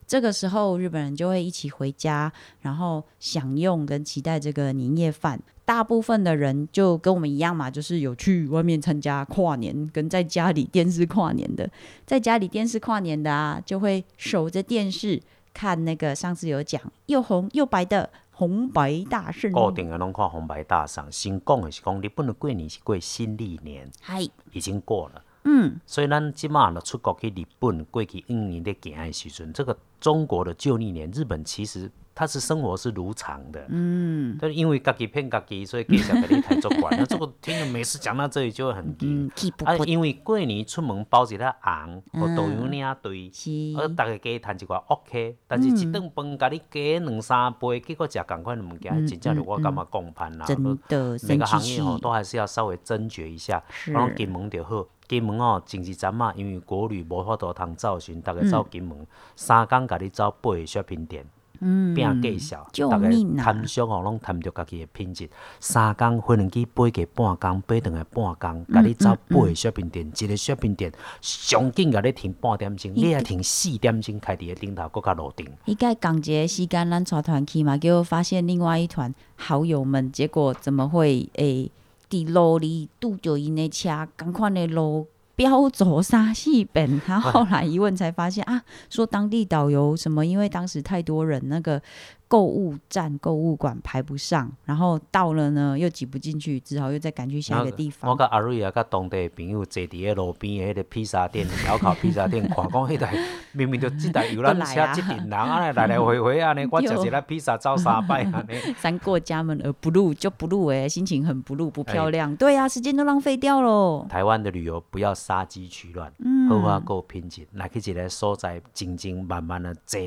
[0.07, 5.39] 这个时候日本人就会一起回家，然后享用跟期待这个年夜饭。
[5.63, 11.69] 大部分的人就跟我们一样嘛，就是有去外面参加跨年，跟在家里电视跨年的。
[12.05, 15.21] 在家里电视跨年的啊，就会守着电视
[15.53, 19.51] 看那个上次有讲又红又白的红白大圣。
[19.51, 21.09] 固定的拢看红白大赏。
[21.11, 24.21] 先讲的是讲日本的过年是过新历年，嗨，
[24.51, 25.23] 已经过了。
[25.45, 36.95] 嗯，所以咱即马呢出国去日本过去一年的行的时阵，这个中国的旧历年，日本其实它是生活是如常的，嗯，但是因为家己骗家己，所以继续给你抬做管。
[36.97, 39.25] 那这个听着每次讲到这里就会很惊。
[39.25, 39.31] 嗯
[39.65, 50.45] 啊，因为过年出门包一个红，和豆油领队，是而大家加趁一寡 OK，但是一顿饭甲你加两三杯，结果食共款的物件，真正是我感觉共攀啦。
[50.45, 53.61] 真的每个行业哦，都还是要稍微斟酌一下。
[53.69, 61.25] 是然后金门就好，金门哦，前一阵啊，因为国旅无法度通走寻，逐个嗯走金门，三工甲你走八个 shopping 店。
[61.61, 65.29] 嗯，拼计销，救大家命啊贪小哦，拢贪着家己的品质。
[65.59, 70.91] 三工飞轮机飞个半工，飞两个半工，甲你走嗯八个 shopping 店，一个 shopping 店
[71.21, 75.47] 上紧甲你停半点钟，你也停四点钟开伫个顶头，搁较落定。
[75.65, 81.71] 一该港节时间咱带团去嘛，结果发现另外一团好友们，结果怎么会诶？
[82.07, 91.81] 伫路里拄着因的车，赶快的路飙走三四遍， 然后后来一问才发现啊，说当地导游什么，因为当时太多人，那个
[92.27, 98.27] 购物站、购物馆排不上，然后到了呢又挤不进去，只好又再赶去下一个地方我方。
[98.27, 103.15] 甲阿瑞啊，甲当地的朋友坐伫个路边的迄个披萨店、烧烤披萨店，看讲迄台
[103.51, 108.73] 明明就即台游览车即阵人，安尼来来回回安尼，我食一粒披萨走三摆安尼。
[108.77, 112.35] 三过家门而不入，就不入哎、心情很不入，不哎漂亮。
[112.35, 114.05] 对啊，时间都浪费掉喽。
[114.09, 119.99] 台湾的旅游不要杀鸡取卵，嗯好好够品质，来去一个所在静静慢慢的坐，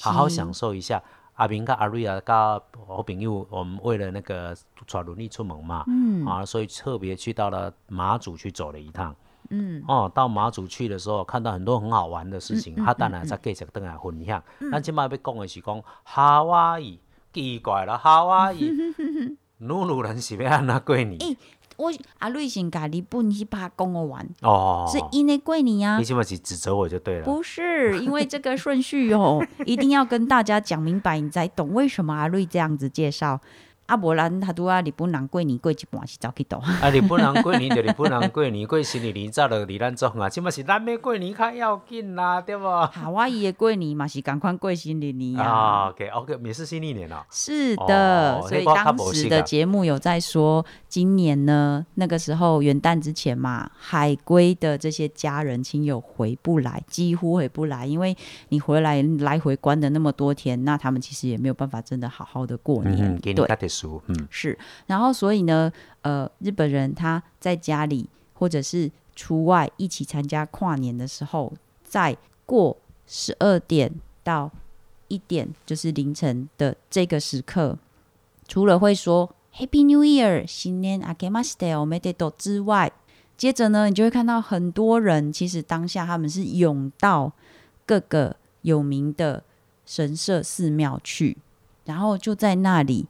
[0.00, 1.02] 好好享受一下。
[1.36, 2.34] 阿明跟阿瑞啊，跟
[2.86, 4.56] 好朋友，我们为了那个
[4.86, 9.14] 坐轮椅出门嘛，嗯，啊，所以特别去到了马祖去走了一趟。
[9.50, 14.42] 嗯，哦，到马祖去的时候，看到很多很好玩的事情，他当然再继续等来分享。
[14.72, 17.00] 咱今麦要讲的是讲夏威夷，
[17.32, 18.72] 奇怪了，夏威夷，
[19.58, 21.16] 努努人是要安那过年？
[21.76, 25.98] 我阿瑞先甲日本去把讲完哦，是因为过年啊。
[25.98, 27.24] 你起码是指责我就对了。
[27.24, 33.40] 不是，因为这个顺序哦，一定要跟大家讲明白，你才懂为什么阿瑞这样子介绍。
[33.86, 36.58] 阿伯兰他都啊日本人过年过一半是走去倒。
[36.82, 40.28] 啊，日本人过年就日本人过年，过新年早就离咱走啊。
[40.28, 42.64] 即嘛是咱要过年较要紧啦，对无？
[42.92, 45.90] 夏威夷的过年嘛是赶快过新年年啊。
[45.90, 47.24] OK，OK，也是新历年啊。
[47.30, 50.66] 是的，所以当时的节目有在说，
[50.96, 58.16] 今年呢，那个时候元旦之前嘛，海归的这些家人亲友回不来，几乎回不来，因为
[58.48, 63.14] 你回来来回关的那么多天，那他们其实也没有办法真的好好的过年。
[63.34, 63.46] 对。
[64.06, 65.70] 嗯，是，然后所以呢，
[66.00, 71.52] 呃，日本人他在家里或者是出外一起参加跨年的时候，
[71.84, 72.16] 在
[72.46, 72.74] 过
[73.06, 73.92] 十二点
[74.24, 74.50] 到
[75.08, 77.78] 一点，就是凌晨的这个时刻，
[78.48, 82.91] 除了会说 Happy New Year，新年あけましておめでとう之外，
[83.37, 87.33] 接着呢，你就会看到很多人，其实当下他们是涌到
[87.85, 89.43] 各个有名的
[89.85, 91.37] 神社寺庙去，
[91.85, 93.07] 然后就在那里。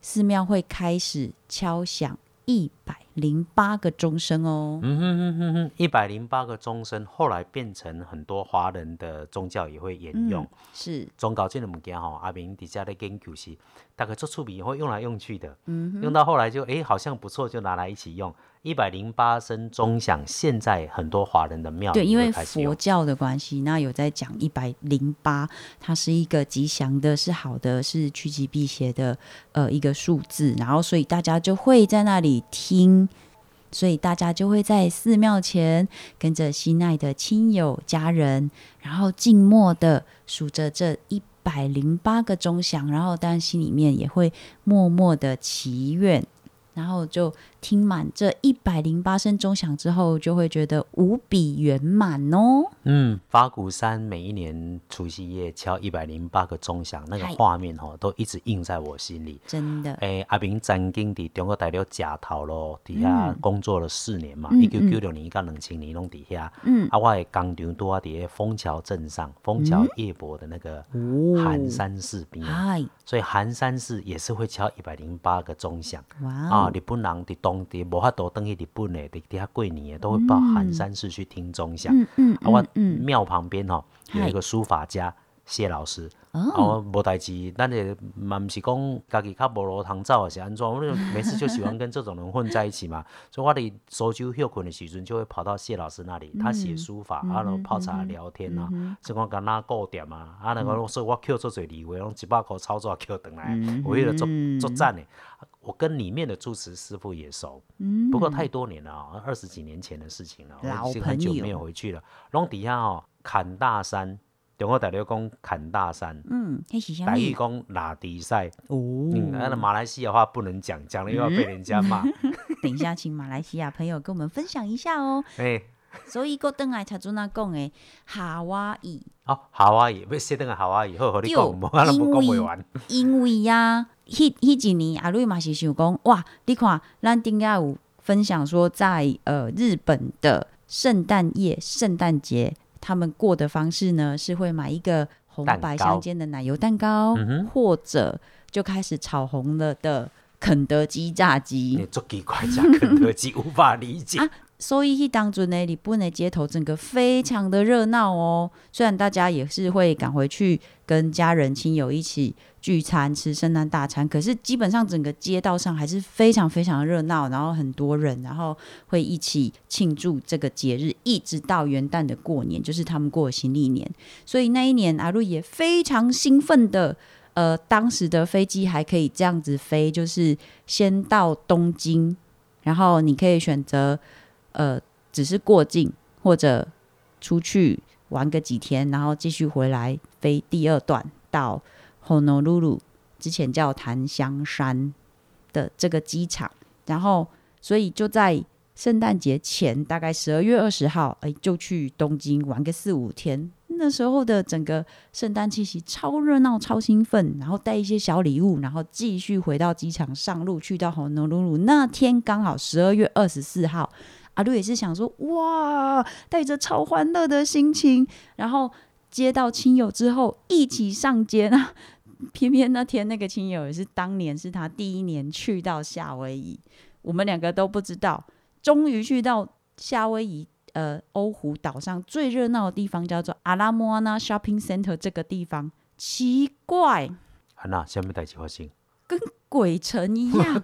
[0.00, 4.78] 寺庙会开始敲响一百零八个钟声哦。
[4.82, 10.48] 嗯哼哼哼哼，一百零八个钟声，后来变成很多华人的宗教也会沿用。
[10.72, 13.50] 是宗教这的物件吼，阿明底下的研究是
[13.95, 15.55] 大概做出名会用来用去的。
[15.65, 18.33] 嗯，用到后来就哎好像不错，就拿来一起用。
[18.61, 25.49] 一百零八声钟响，现在很多华人的庙对，因为佛教的关系，那有在讲一百零八，
[25.81, 29.17] 它是一个吉祥的，是好的，是趋吉避邪的，
[29.51, 30.55] 呃，一个数字。
[30.57, 33.09] 然后，所以大家就会在那里听，
[33.69, 35.85] 所以大家就会在寺庙前
[36.17, 44.33] 跟着心爱的亲友家人，然后静默的数着这一百零八个钟响，然后但心里面也会
[44.63, 46.25] 默默的祈愿。
[46.73, 47.31] 然后就
[47.63, 52.65] 听满这一百零八声钟响之后，就会觉得无比圆满哦。
[52.83, 59.39] 嗯，法鼓山每一年除夕夜敲一百零八个钟响，那个画面哦，都一直印在我心里。
[59.47, 59.93] 真的。
[60.01, 66.51] 诶，阿明曾经伫中国大陆假头咯，底下工作了四年嘛，一九九六年到两千年拢底下。
[66.65, 66.85] 嗯。
[66.91, 70.83] 啊，我的工厂都伫咧枫桥镇上，枫桥夜泊的那个
[71.41, 72.45] 寒山寺边。
[72.45, 72.83] 嗨。
[73.05, 76.03] 所以寒山寺也是会敲一百零八个钟响。
[76.21, 76.33] 哇。
[76.33, 81.95] 啊，日本人伫当地无法度等去日本的，伫底下过年的都会到寒山寺去听钟响。
[81.95, 82.35] 嗯嗯。
[82.37, 85.13] 啊，我庙旁边吼有一个书法家
[85.45, 86.09] 谢老师。
[86.31, 86.83] 哦。
[86.91, 90.67] 无代志，咱也嘛毋是讲家己较无路通走，是安怎？
[90.67, 90.79] 我
[91.13, 93.05] 每次就喜欢跟这种人混在一起嘛。
[93.29, 98.67] 所以我伫苏州休困的时阵，就会跑到谢老师那里，他写书法，啊，然后泡茶聊天啊，
[99.05, 104.27] 是讲跟他顾店啊，啊，那个所以我扣出侪礼物，拢一百块操作扣回来，为了做
[104.59, 105.03] 做赞的。
[105.63, 112.03] 我跟里面的主持师傅也熟，嗯不过太多年了啊，二十几年前的事情了，我已经很久没有回去了。
[112.31, 114.19] 龙底下哦，砍大山，
[114.57, 116.61] 中国大陆讲砍大山，嗯，
[117.05, 122.03] 台语讲拉迪赛，哦，那马来西亚话不能讲，讲了又要被人家骂。
[122.61, 125.23] 等一下，请马来西亚朋友跟我们分享一下哦。
[125.37, 125.61] 哎，
[126.05, 127.71] 所以个邓来才做那讲的
[128.07, 132.65] 夏威夷，哦，夏威夷，不是等个夏威夷，好好你讲，无可能讲不完。
[132.87, 133.87] 因为呀。
[134.05, 136.25] 迄迄几年，阿瑞嘛是想讲，哇！
[136.45, 147.15] 你看，咱顶下有分享说，在呃日本的圣诞夜、圣诞节，他们过的方式呢，是会买一个红白相间的奶油蛋糕，
[147.53, 148.19] 或者
[148.51, 151.87] 就开始炒红了的肯德基炸鸡。
[151.89, 154.19] 做几块炸肯德基，无法理解。
[154.65, 158.49] 所以，当中呢，日本的街头整个非常的热闹哦。
[158.71, 168.55] 虽然大家也是会赶回去跟家人亲友一起聚餐吃圣诞大餐，可是基本上整个街道上还是非常非常热闹，然后很多人，然后
[168.87, 173.85] 会一起庆祝这个节日，一直到元旦的过年，就是他们过新历年。
[174.25, 176.95] 所以那一年，阿瑞也非常兴奋的，
[177.33, 182.15] 呃，当时的飞机还可以这样子飞，就是先到东京，
[182.61, 183.99] 然后你可以选择。
[184.53, 184.79] 呃，
[185.11, 185.91] 只是过境
[186.21, 186.67] 或者
[187.21, 187.79] 出去
[188.09, 191.61] 玩个几天，然后继续回来飞第二段到
[192.07, 192.79] Honolulu，
[193.19, 194.93] 之前叫檀香山
[195.51, 196.49] 的这个机场，
[196.85, 197.27] 然后
[197.61, 198.43] 所以就在
[198.75, 203.51] 圣诞节前，大概十二月二十号，哎，就去东京玩个四五天。
[203.75, 211.57] 那时候的整个圣诞气息超热闹、超兴奋，然后带一些小礼物，然后继续回到机场上路，去到红农鲁鲁。
[211.57, 213.91] 那天刚好十二月二十四号，
[214.35, 218.71] 阿路也是想说，哇，带着超欢乐的心情，然后
[219.09, 221.73] 接到亲友之后一起上街啊。
[222.31, 226.59] 偏偏那天那个亲友也是当年是他第一年去到夏威夷，
[227.01, 228.23] 我们两个都不知道，
[228.61, 230.47] 终于去到夏威夷。
[230.73, 237.11] 呃，欧湖岛上最热闹的地方叫做阿拉莫纳 Shopping Center 这个地方，奇怪，
[237.53, 238.67] 啊那下面代志发生，
[239.07, 240.53] 跟鬼城一样，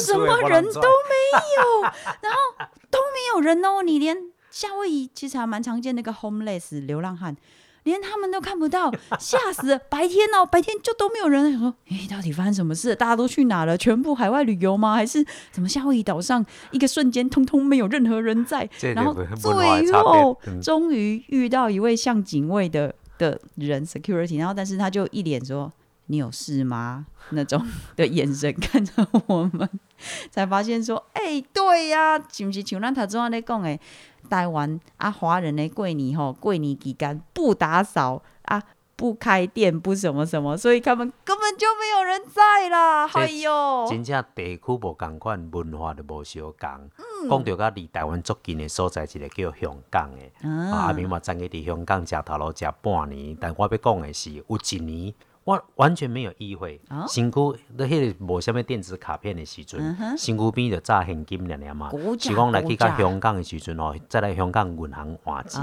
[0.00, 1.14] 什么人都没
[1.56, 1.82] 有，
[2.22, 4.16] 然后都没有人哦，你连
[4.50, 7.36] 夏威夷其实还蛮常见那个 homeless 流浪汉。
[7.84, 9.78] 连他们都看不到，吓死了！
[9.88, 11.58] 白天哦，白天就都没有人。
[11.58, 12.94] 说，哎，到底发生什么事？
[12.94, 13.76] 大家都去哪了？
[13.76, 14.94] 全部海外旅游吗？
[14.94, 15.66] 还是怎么？
[15.66, 18.68] 夏威夷岛上一个瞬间，通通没有任何人在。
[18.94, 19.50] 然后最
[19.94, 24.36] 后，终于遇到一位像警卫的的人，security。
[24.38, 25.72] 然后，但是他就一脸说
[26.10, 28.92] ：“你有事吗？” 那种的眼神看着
[29.26, 29.68] 我们，
[30.30, 33.78] 才发现说：“哎，对呀，是不是像咱头先在讲的？”
[34.28, 38.62] 台湾啊，华人的过年吼，过年期间不打扫啊，
[38.94, 43.06] 不开店，不什么什么，所以他们根本就没有人在啦。
[43.14, 46.90] 哎呦，真正地区无共款，文化都无相共。
[47.28, 50.48] 讲到甲离台湾足近的所在，一个叫香港的。
[50.48, 55.14] 啊阿明嘛，曾经伫香港食头路食半年，但我要讲的是，有一年。
[55.44, 57.38] 我完全没有意会，新区
[57.76, 61.90] 那迄个无虾米电子卡片的时阵，新区边就炸现金了了嘛。
[62.18, 65.60] 是讲来去到香港的时阵哦，再来香港银行换钱，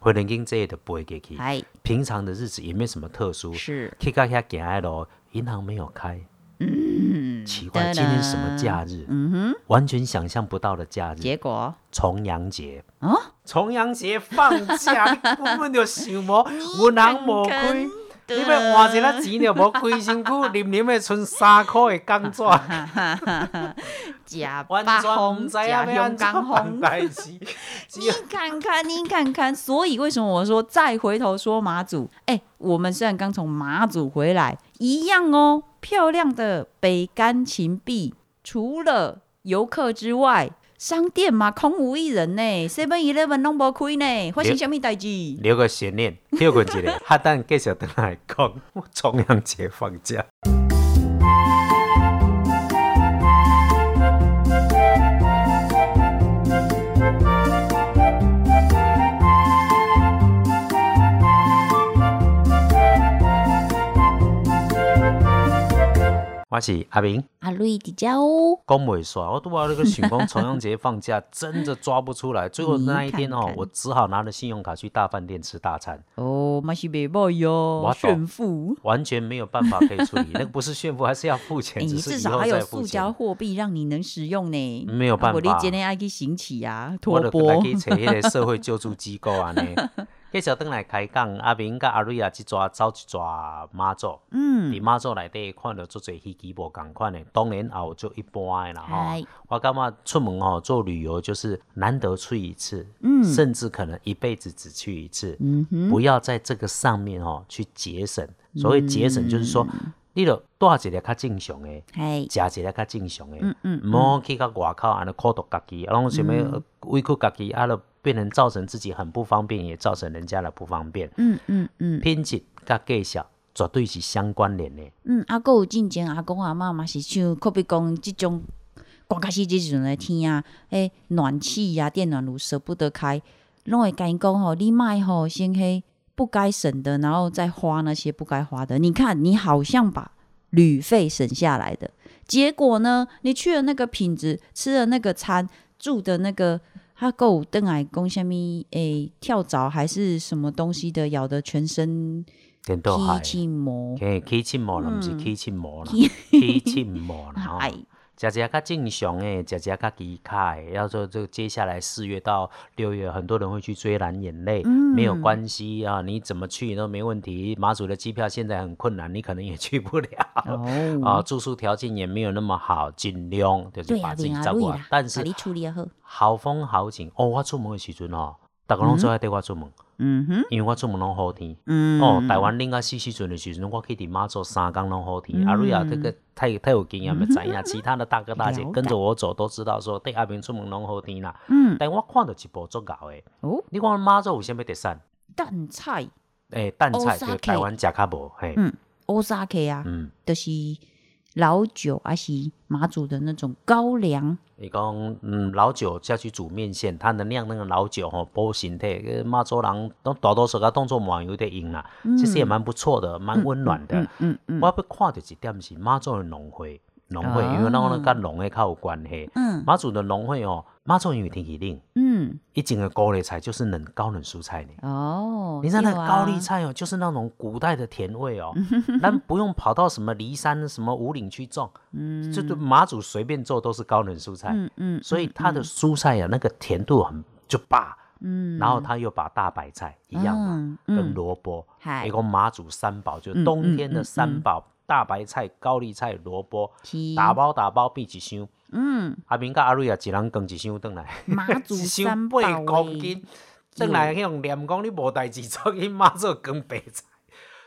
[0.00, 1.36] 回零金这些都不会给去。
[1.82, 3.92] 平常的日子也没什么特殊，是。
[3.98, 6.20] 去到遐行下路，银行没有开。
[6.60, 9.04] 嗯，奇怪，今天什么假日？
[9.08, 11.16] 嗯哼，完全想象不到的假日。
[11.16, 11.74] 结果？
[11.92, 12.84] 重阳节。
[13.00, 13.14] 啊，
[13.44, 16.48] 重阳节放假， 根本就想无
[16.88, 17.86] 银行无开。
[18.28, 22.42] 你要换一个钱就无规身躯黏黏的，剩三块的钢纸，
[24.26, 26.78] 假八红假香港红。
[27.96, 32.10] 你看看，你看看，所以为什么我说再回头说马祖？
[32.26, 38.14] 哎，我们虽然刚从马祖回来，一样哦，漂亮的北干秦壁，
[38.44, 40.50] 除了游客之外。
[40.78, 45.08] 商店嘛，空无一人呢，Seven Eleven 拢无开呢，发生什么代志？
[45.42, 48.54] 留个悬念，跳过一个， 哈，等继续等来讲，
[48.94, 50.24] 重阳节放假。
[66.58, 68.58] 我是阿明，阿瑞迪家哦。
[68.66, 72.48] 讲袂煞，我拄话那个想讲重阳节放假，真的抓不出来。
[72.50, 76.02] 最后那一天哦，我只好拿着信用卡去大饭店吃大餐。
[76.16, 80.26] 哦，马西北包哟，炫富，完全没有办法可以处理。
[80.32, 81.80] 那个不是炫富，还是要付钱。
[81.86, 84.86] 你至少还有塑胶货币让你能使用呢。
[84.88, 87.54] 没有办法，我你今天爱去行乞呀，托钵。
[87.54, 89.62] 我去找迄个社会救助机构啊呢。
[90.30, 94.18] 继续等来开讲，阿明甲阿瑞啊，一抓走一抓妈祖。
[94.30, 99.26] 嗯，伫妈祖内底看到足侪稀奇无共款的，当然也有足一般的啦吼。
[99.48, 105.34] 我感觉出门吼做旅游就是难得去一次，嗯，甚至可能一辈子只去一次。
[105.40, 108.28] 嗯哼，不要在这个上面吼去节省。
[108.54, 109.66] 所谓节省，就是说，
[110.12, 111.68] 你著带一个较正常的，
[112.50, 117.80] 食一个较正常的，嗯嗯，唔好去到外口安尼苦毒家己，啊，拢想要委屈家己，啊，著。
[118.08, 121.10] 变成造成自己很不方便，也造成人家的不方便。
[121.18, 124.82] 嗯嗯嗯，品质甲计小绝对是相关联的。
[125.04, 128.42] 嗯，啊，有进前阿公阿妈嘛是像可比讲这种
[129.06, 133.20] 刚开始这阵的天啊，诶，暖气呀、电暖炉舍不得开，
[133.64, 135.84] 拢会讲讲吼，你卖吼先黑
[136.14, 138.78] 不该省的，然后再花那些不该花的。
[138.78, 140.12] 你看，你好像把
[140.48, 141.90] 旅费省下来的，
[142.26, 145.46] 结果呢，你去了那个品质，吃了那个餐，
[145.78, 146.58] 住的那个。
[147.00, 152.24] 他够邓矮公虾米诶跳蚤还是什么东西的咬的全身
[152.64, 152.74] 起
[153.22, 153.96] 青膜，
[154.26, 157.70] 起青膜啦，不是起青膜啦，起青膜了。
[158.20, 160.72] 食食较正常诶，食食较低卡诶。
[160.72, 167.54] 要说这接下来四月到六月，很多人会去追蓝眼泪，没有关系啊，你怎么去都没问题。
[167.56, 170.08] 马祖的机票现在很困难，你可能也去不了。
[170.46, 174.78] 哦，啊，住宿条件也没有那么好，尽量就是把自己照顾好。
[174.90, 175.22] 但是
[176.02, 178.34] 好风好景哦，我出门的时阵哦，
[178.66, 179.64] 大家拢最爱带我出门。
[179.64, 179.84] 嗯
[180.26, 185.44] 哼，因为我出门拢好天，嗯哦，台湾另外四时阵的时阵，我去伫马祖三工拢好天。
[185.46, 187.62] 阿瑞啊这个太太有经验，咪知影。
[187.64, 191.34] 其他的大哥大姐跟着我走，都知道说对阿明出门拢好天啦。
[191.48, 193.22] 嗯，但我看到一部足够的。
[193.40, 195.00] 哦，你看马祖有啥物特产？
[195.34, 196.06] 蛋菜。
[196.50, 198.72] 诶，淡菜就台湾食较无，嘿，嗯
[199.06, 200.50] 欧沙 K 啊，嗯，就是
[201.34, 202.32] 老酒，还是
[202.66, 204.36] 马祖的那种高粱。
[204.56, 208.86] 你讲，嗯，老酒下去煮面线，它能酿那个老酒吼，补身体。
[209.06, 214.00] 呃妈祖人都大多数个当作蛮有点用啦，其实也蛮不错的，蛮温暖的。
[214.00, 219.30] 嗯嗯嗯我要看到一点是马祖的农会，农会，因为那个跟农的较有关系。
[219.34, 219.62] 嗯。
[219.66, 224.70] 马祖的农会哦，马祖因为天气冷，嗯，一整个高丽菜就是冷高冷蔬菜呢。
[224.82, 228.52] 哦，你知道那高丽菜哦，就是那种古代的甜味哦，
[229.02, 242.06] 咱不用跑到什么骊山、什么五岭去种，嗯，这个马祖随便做都是高冷蔬菜，嗯嗯，所以它的蔬菜呀、那个甜度很就霸，嗯，然后他又把大白菜一样嘛，嗯跟嗯萝卜，嗨。
[242.06, 251.06] 一个马祖三宝，就嗯冬天的三宝，大白菜、高丽菜、萝卜，是打包打包变一箱，嗯，阿明甲阿瑞啊，一人扛一箱回来。
[251.26, 253.22] 马祖一箱三宝八公欸斤，
[253.74, 257.04] 转来去用念讲你无代志做，去妈做扛白菜。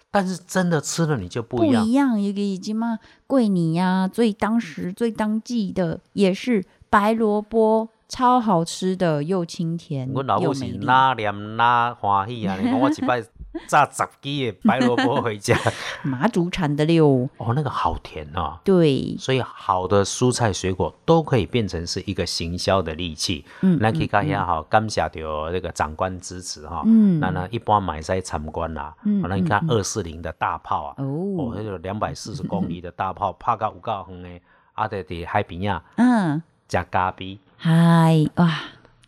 [0.10, 2.98] 但是真的吃了你就不不一样，不一样，一个已经嘛
[3.28, 10.66] 桂泥呀，最当时最当季的也是白萝卜，超好吃的，又清甜阮老母是。
[10.80, 12.58] 哪念哪欢喜啊！
[12.60, 13.24] 你讲我一摆
[13.68, 15.58] 炸十支的白萝卜回家，
[16.04, 18.58] 马祖产的六，哦，那个好甜哦。
[18.64, 23.44] 对，所以好的蔬菜水果都可以变成是一个行销的利器。
[23.62, 26.82] 嗯咱去甲遐吼，感谢着那个长官支持哈。
[26.86, 28.96] 嗯那呢，一般买使参观啦。
[29.04, 31.06] 嗯哦那你看二四零的大炮啊，哦，
[31.38, 34.42] 哦，那个两百四十公里的大炮，拍 到有够远的，
[34.74, 37.38] 啊，伫伫海边啊，嗯，食咖啡。
[37.58, 38.50] 嗨，哇，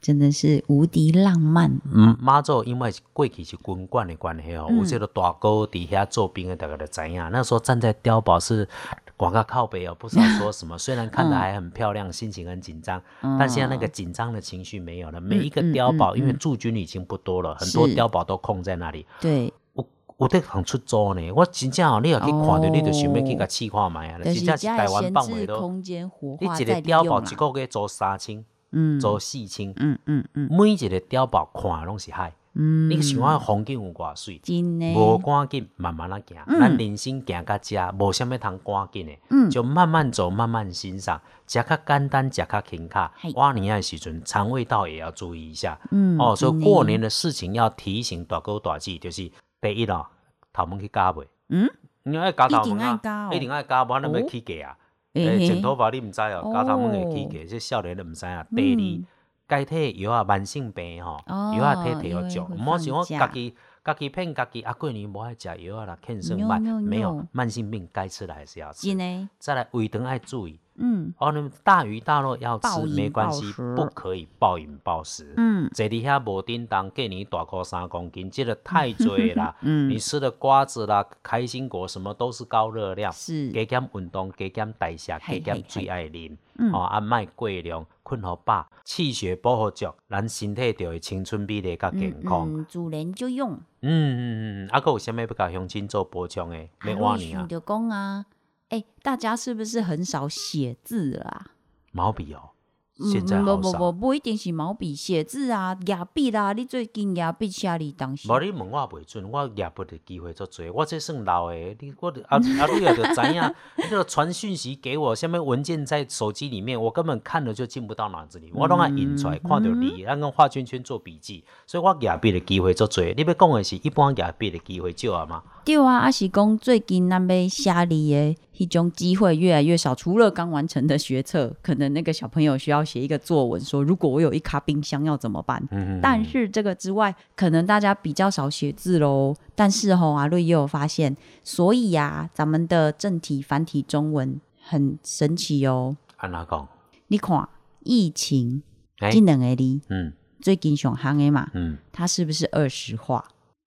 [0.03, 7.25] 真的是无敌浪漫，嗯，妈祖因为是过去是军管的关系哦，嗯有这个大哥底下做兵的，大家都知影。
[7.31, 8.67] 那时候站在碉堡是
[9.15, 10.77] 广告靠北哦，不知道说什么。
[10.77, 13.01] 虽然看嗯得还很漂亮，心情很紧张，
[13.39, 15.21] 但现在那个紧张的情绪没有了。
[15.21, 19.05] 每一个嗯碉堡，嗯因为驻军已经不多了，很多碉堡都空在那里。
[19.21, 19.87] 对，有
[20.17, 25.55] 有得通出租呢，我真正哦，你若去看到，哦你就想要去甲试看卖啊，真正是台湾限放袂到。
[25.55, 28.43] 制空间活你一个碉堡，一个月租三千，
[28.73, 32.33] 嗯做四千，嗯嗯嗯每一个碉堡看拢是海。
[32.55, 34.37] 嗯，你想看风景有偌水？
[34.37, 36.37] 真的，无赶紧，慢慢啊行。
[36.45, 41.19] 嗯咱人生行到遮，无啥物通赶紧的，嗯就慢慢走，慢慢欣赏。
[41.47, 43.31] 食较简单，食较轻卡嘿。
[43.33, 45.79] 挖年的时阵，肠胃道也要注意一下。
[45.89, 50.05] 嗯哦，所以过年的事情要提醒大哥大姐，就是第一咯，
[50.53, 51.25] 头毛去加袂。
[51.49, 51.67] 嗯，
[52.03, 54.77] 你爱加头毛啊一定爱加，无咱要哦起价啊。
[55.13, 58.45] 嘿诶，嘿剪头发你毋知哦，加头毛会起哦价，这少年都毋知啊。
[58.55, 59.05] 第二嗯。
[59.45, 63.53] 该摕的药啊，慢性病吼，哦药啊摕摕要足，毋好想我放假家己
[63.83, 68.87] 家己骗家己啊，过年无爱食药啊啦，欠算慢，No, no, 没有慢性病该吃的还是要吃。
[68.87, 68.97] 真。
[68.97, 70.57] 的，再来胃肠爱注意。
[70.75, 71.13] 嗯。
[71.17, 75.33] 哦，你大鱼大肉要吃没关系，不可以暴饮暴食。
[75.35, 75.69] 嗯。
[75.73, 79.55] 坐伫遐无叮当，过年大块三公斤，这个太多了啦。
[79.61, 79.89] 嗯。
[79.89, 83.11] 你吃的瓜子啦、开心果什么都是高热量。
[83.11, 86.71] 是，加减运动，加减代谢，加减最爱啉，嗯。
[86.71, 92.47] 哦，啊，莫过量，困好饱，气血保护足，咱身体就会青春美丽甲健康。
[92.47, 96.69] 嗯嗯，主人就用，嗯嗯嗯，啊，哥有啥物要甲乡亲做补充诶？
[96.85, 98.25] 要换你啊，就讲啊，
[98.69, 101.47] 哎，大家是不是很少写字啦啊？
[101.91, 102.51] 毛笔哦，
[103.11, 103.71] 现在嗯好少。
[103.71, 113.41] 不不不，不一定是毛笔写字啊，牙笔啦，你最近牙笔写哩当时无你问我袂准，我业不的机会足多，我这算老的，你我啊啊，你也着知影，
[113.77, 123.03] 那个传讯息给我，下面文件在手机里面，我根本看了就进不到脑子里，我拢爱印出来，看到字，咱讲画圈圈做笔记，所以我业笔的机会足多。
[123.15, 125.43] 你要讲的是一般业笔的机会少啊嘛？
[125.65, 135.61] 对啊，啊是讲最近咱要写字的迄种机会越来越少，除了刚完成的学测，可能那个小朋友需要写一个作文，说如果我有一卡冰箱要怎么办？
[135.71, 139.35] 嗯但是这个之外，可能大家比较少写字喽。
[139.55, 145.97] 但是吼，阿瑞也有发现，所以呀、咱们的正体繁体中文很神奇哦。
[146.17, 146.67] 安哪讲？
[147.07, 147.49] 你看
[147.81, 148.63] 疫情
[148.99, 153.25] 哎这两个字嗯最近上行的嘛，嗯，它是不是二十画？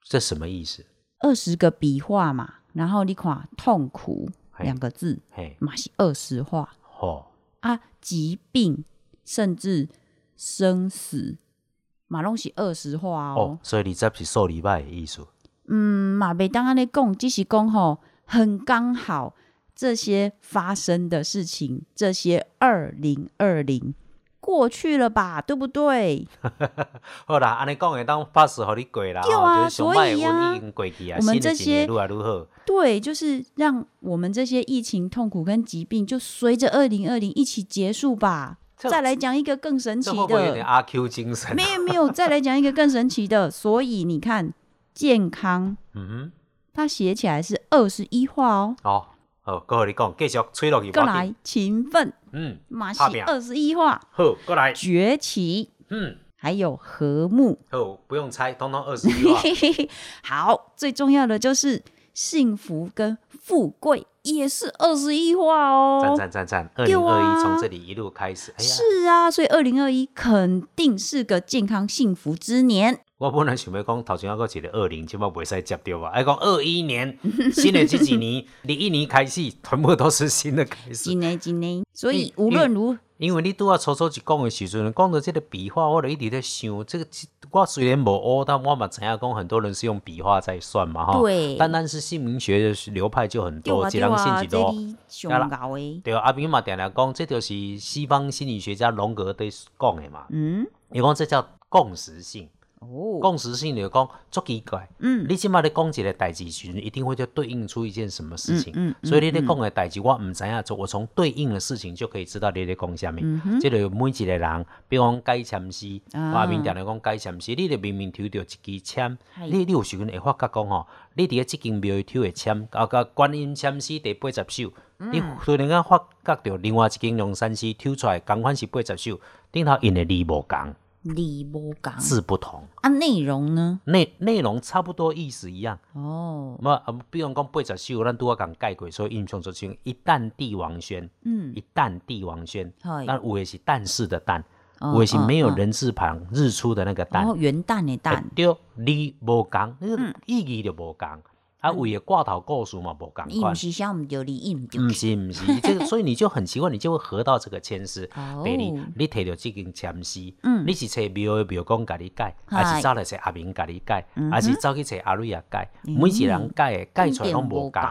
[0.08, 0.84] 这什么意思？
[1.20, 6.68] 二十个笔画嘛，然后你看痛苦嘿两个字嘿，嘛是二十话。
[7.00, 7.26] 哦，
[7.60, 8.84] 啊，疾病
[9.24, 9.88] 甚至
[10.36, 11.36] 生死
[12.08, 15.26] 嘛拢是二十话哦哦，所以你这是数礼拜的意思。
[15.68, 19.34] 嗯，嘛袂当安尼讲，只是讲吼很刚好
[19.74, 23.94] 这些发生的事情，这些二零二零
[24.46, 26.24] 过去了吧，对不对？
[27.26, 32.46] 好啦，安尼讲会当 pass 互你过啦，对啊吼就是上歹的所以啊已经过去啊，我们这些一年愈来愈好。
[32.64, 38.58] 对，就是让我们这些疫情痛苦跟疾病，就随着二零二零一起结束吧。
[38.76, 41.54] 再来讲一个更神奇这会会有点的，阿 Q 精神啊？
[41.54, 43.50] 没有没有，再来讲一个更神奇的。
[43.50, 44.52] 所以你看，
[44.94, 46.30] 健康，嗯
[46.72, 48.76] 它写起来是二十一画哦。
[48.84, 49.06] 哼，哦，
[49.46, 50.90] 好，搁互你讲，继续吹落去。
[50.90, 57.56] 过来，勤奋，嗯，马拍拼是二十一画，好，过来，崛起，嗯，还有和睦。
[57.70, 59.40] 好，不用猜，通通二十一话。
[60.26, 61.80] 好，最重要的就是
[62.12, 66.02] 幸福跟富贵也是二十一画哦。
[66.02, 66.70] 赞赞赞赞！
[66.74, 72.98] 二零二啊一从这里一路开始，哎呀，是啊，所以二零二一肯定是个健康幸福之年。
[73.18, 76.08] 我本来想要讲头前还个一个二零，即摆袂使接掉吧？
[76.08, 77.18] 哎，讲二一年，
[77.50, 80.96] 新的这几年，你一年开始，全部都是新的开始。
[80.96, 87.06] 今年今年，所以无论如因为你拄啊初初一讲的时阵，讲到这个笔画，我就一直在想，这个
[87.50, 91.18] 我虽然无学，但我嘛知影讲很多人是用笔画在算嘛，哈。
[91.18, 94.70] 对单单是姓名学的流派就很多，对啊一人对啊，这信一多。
[94.72, 96.02] 里上高诶。
[96.04, 100.26] 对啊，阿斌嘛定定讲，这就是西方心理学家荣格在讲的嘛。
[100.28, 102.46] 嗯，伊讲这叫共识性，
[102.80, 104.86] 哦，共识性就是讲足奇怪。
[104.98, 108.72] 嗯，你即马咧讲一个代志时，一定会就对应出一件什么事情。
[108.76, 113.14] 嗯嗯所以你咧讲的代志，我毋知影，我从对应的事情就可以知道你咧讲啥物。
[113.18, 116.42] 嗯即个每一个人，比如讲改签诗，啊。
[116.42, 119.46] 我面定咧讲改签诗，你咧明明抽到一支签，嗨。
[119.48, 125.10] 你你有时阵会发觉讲吼，你伫咧即间庙里抽的签，啊甲观音签诗第八十首，嗯。
[125.12, 129.18] 你突然间发觉到另外一间龙山寺抽出来，共款是八十首，
[129.50, 130.74] 顶头印的字无共，
[131.98, 133.80] 字不同，啊，内容呢？
[133.84, 135.78] 内内容差不多，意思一样。
[135.92, 143.04] 哦，嘛，啊比如讲八十首，咱拄啊讲概过，所以印象就像一旦帝王轩，嗯，一旦帝王轩，嗨。
[143.04, 144.42] 那有的是但是的但，
[144.80, 147.22] 哦有的是没有哦人字旁日出的那个但。
[147.22, 148.46] 然，后元旦的哎旦，对，
[148.84, 151.08] 字无共，那意义就无共，
[151.66, 153.30] 啊，为的挂头故事嘛无共款。
[153.30, 154.88] 伊毋是写毋对，你伊毋对不。
[154.90, 158.08] 是不是， 这个所以你就很奇怪，你就会合到这个签诗。
[158.14, 158.42] 哦。
[158.44, 160.64] 第二，你摕到这根签诗，嗯。
[160.66, 162.62] 你是找庙的庙公甲你改，嗨。
[162.62, 164.32] 还是走来找阿明甲你改，嗯哼。
[164.32, 165.68] 还是走去找阿瑞啊改？
[165.82, 167.82] 每一个人改的改出来拢无共。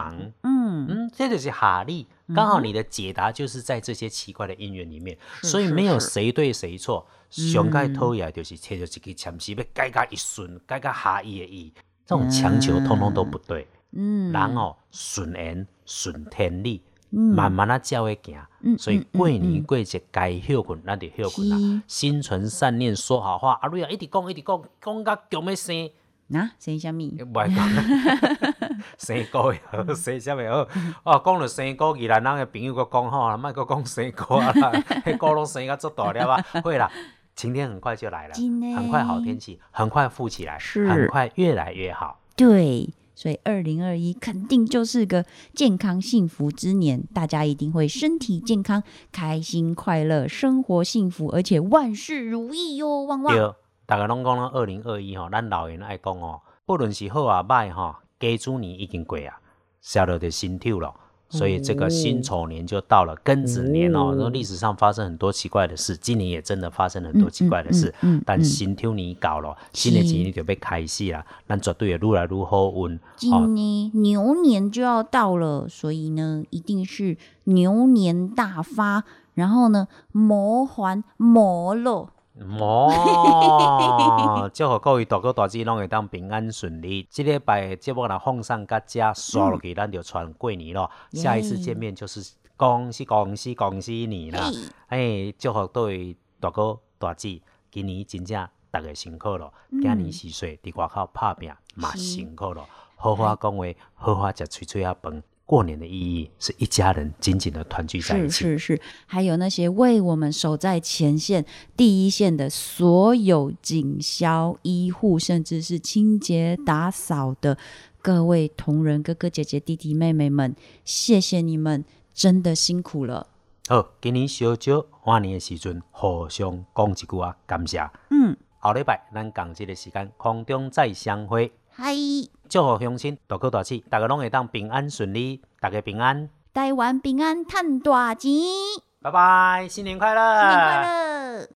[0.44, 7.06] 嗯，嗯，这就是哈利，刚好你的解答就是在这些奇怪的因缘里面，所以没有谁对谁错。
[7.30, 11.74] 上盖讨厌就是摕到一支签诗，要改甲一顺，改甲下意的意，
[12.06, 13.68] 这种强求通通都不对。
[13.92, 16.82] 嗯，人哦，顺缘顺天理，
[17.12, 18.38] 嗯慢慢啊照会行。
[18.62, 21.82] 嗯所以过年过节该休困，咱就休困啦。
[21.88, 23.58] 心存善念，说好话。
[23.62, 25.90] 阿瑞啊，一直讲，一直讲，讲到强要生。
[26.34, 26.96] 啊，生啥物？
[26.96, 27.70] 唔爱讲，
[28.98, 30.68] 生哥又好，生啥物好？
[31.04, 34.72] 哦，讲到生哥，宜兰人的朋友佫讲吼，莫佫讲生哥啊啦，
[35.06, 36.44] 迄哥拢生甲足大粒啊！
[36.64, 36.92] 会啦，
[37.36, 38.34] 晴天很快就来了，
[38.76, 42.20] 很快好天气，很快富起来，是很快越来越好。
[42.36, 48.82] 对，所以二零二一肯定就是个健康幸福之年，大家一定会身体健康、
[49.12, 53.04] 开心快乐、生活幸福，而且万事如意哟！
[53.04, 53.54] 旺旺，对，
[53.86, 59.40] 大家拢讲了二零二一吼，咱老人爱讲哦，不论是好啊歹吼，甲猪年已经过啊，
[59.82, 60.94] 写落就新抽了。
[61.30, 67.90] 所以这个辛丑年就到了，庚子年哦，哦那历史上发生很多奇怪的事，今年也真的发生很多奇怪的事。
[68.02, 73.00] 嗯嗯嗯但新抽年到了，新的一年就被开始啦，咱绝对也越来越好运。
[73.18, 79.04] 今年牛年就要到了，所以呢，一定是牛年大发，
[79.34, 82.10] 然后呢，魔还魔乐。
[82.38, 82.92] 哦，
[84.54, 87.08] 祝福各位大哥大姐拢会当平安顺利。
[87.10, 90.92] 这礼拜的节目若放上甲遮刷落去，咱就传过年咯。
[91.14, 94.50] 下一次见面就是恭喜恭喜恭喜你啦！
[94.88, 99.54] 哎，祝福各位大哥大姐，今年真正逐个辛苦咯。
[99.70, 102.68] 今年是岁伫外口拍拼嘛是辛苦咯。
[102.98, 105.24] 好好讲话，好好食脆脆啊饭。
[105.46, 108.44] 过年的意义是一家人紧紧的团聚在一是起。
[108.44, 111.46] 是是是，还有那些为我们守在前线、
[111.78, 117.58] 第一线的所有警消医护，甚至是清洁打扫的
[118.02, 123.28] 各位同仁、哥哥姐姐、弟弟妹妹们，谢谢你们，真的辛苦了。
[123.68, 127.80] 好，今年小少换年的时阵，互相讲一句啊，感谢。
[128.10, 131.94] 嗯，后礼拜咱讲这个时间空中再相会，嗨，
[132.48, 138.32] 祝福乡亲大哥大姐，大家拢会当平安顺利，大家平安，台湾平安赚大钱，
[139.02, 141.44] 拜拜，新年快乐，新年快乐！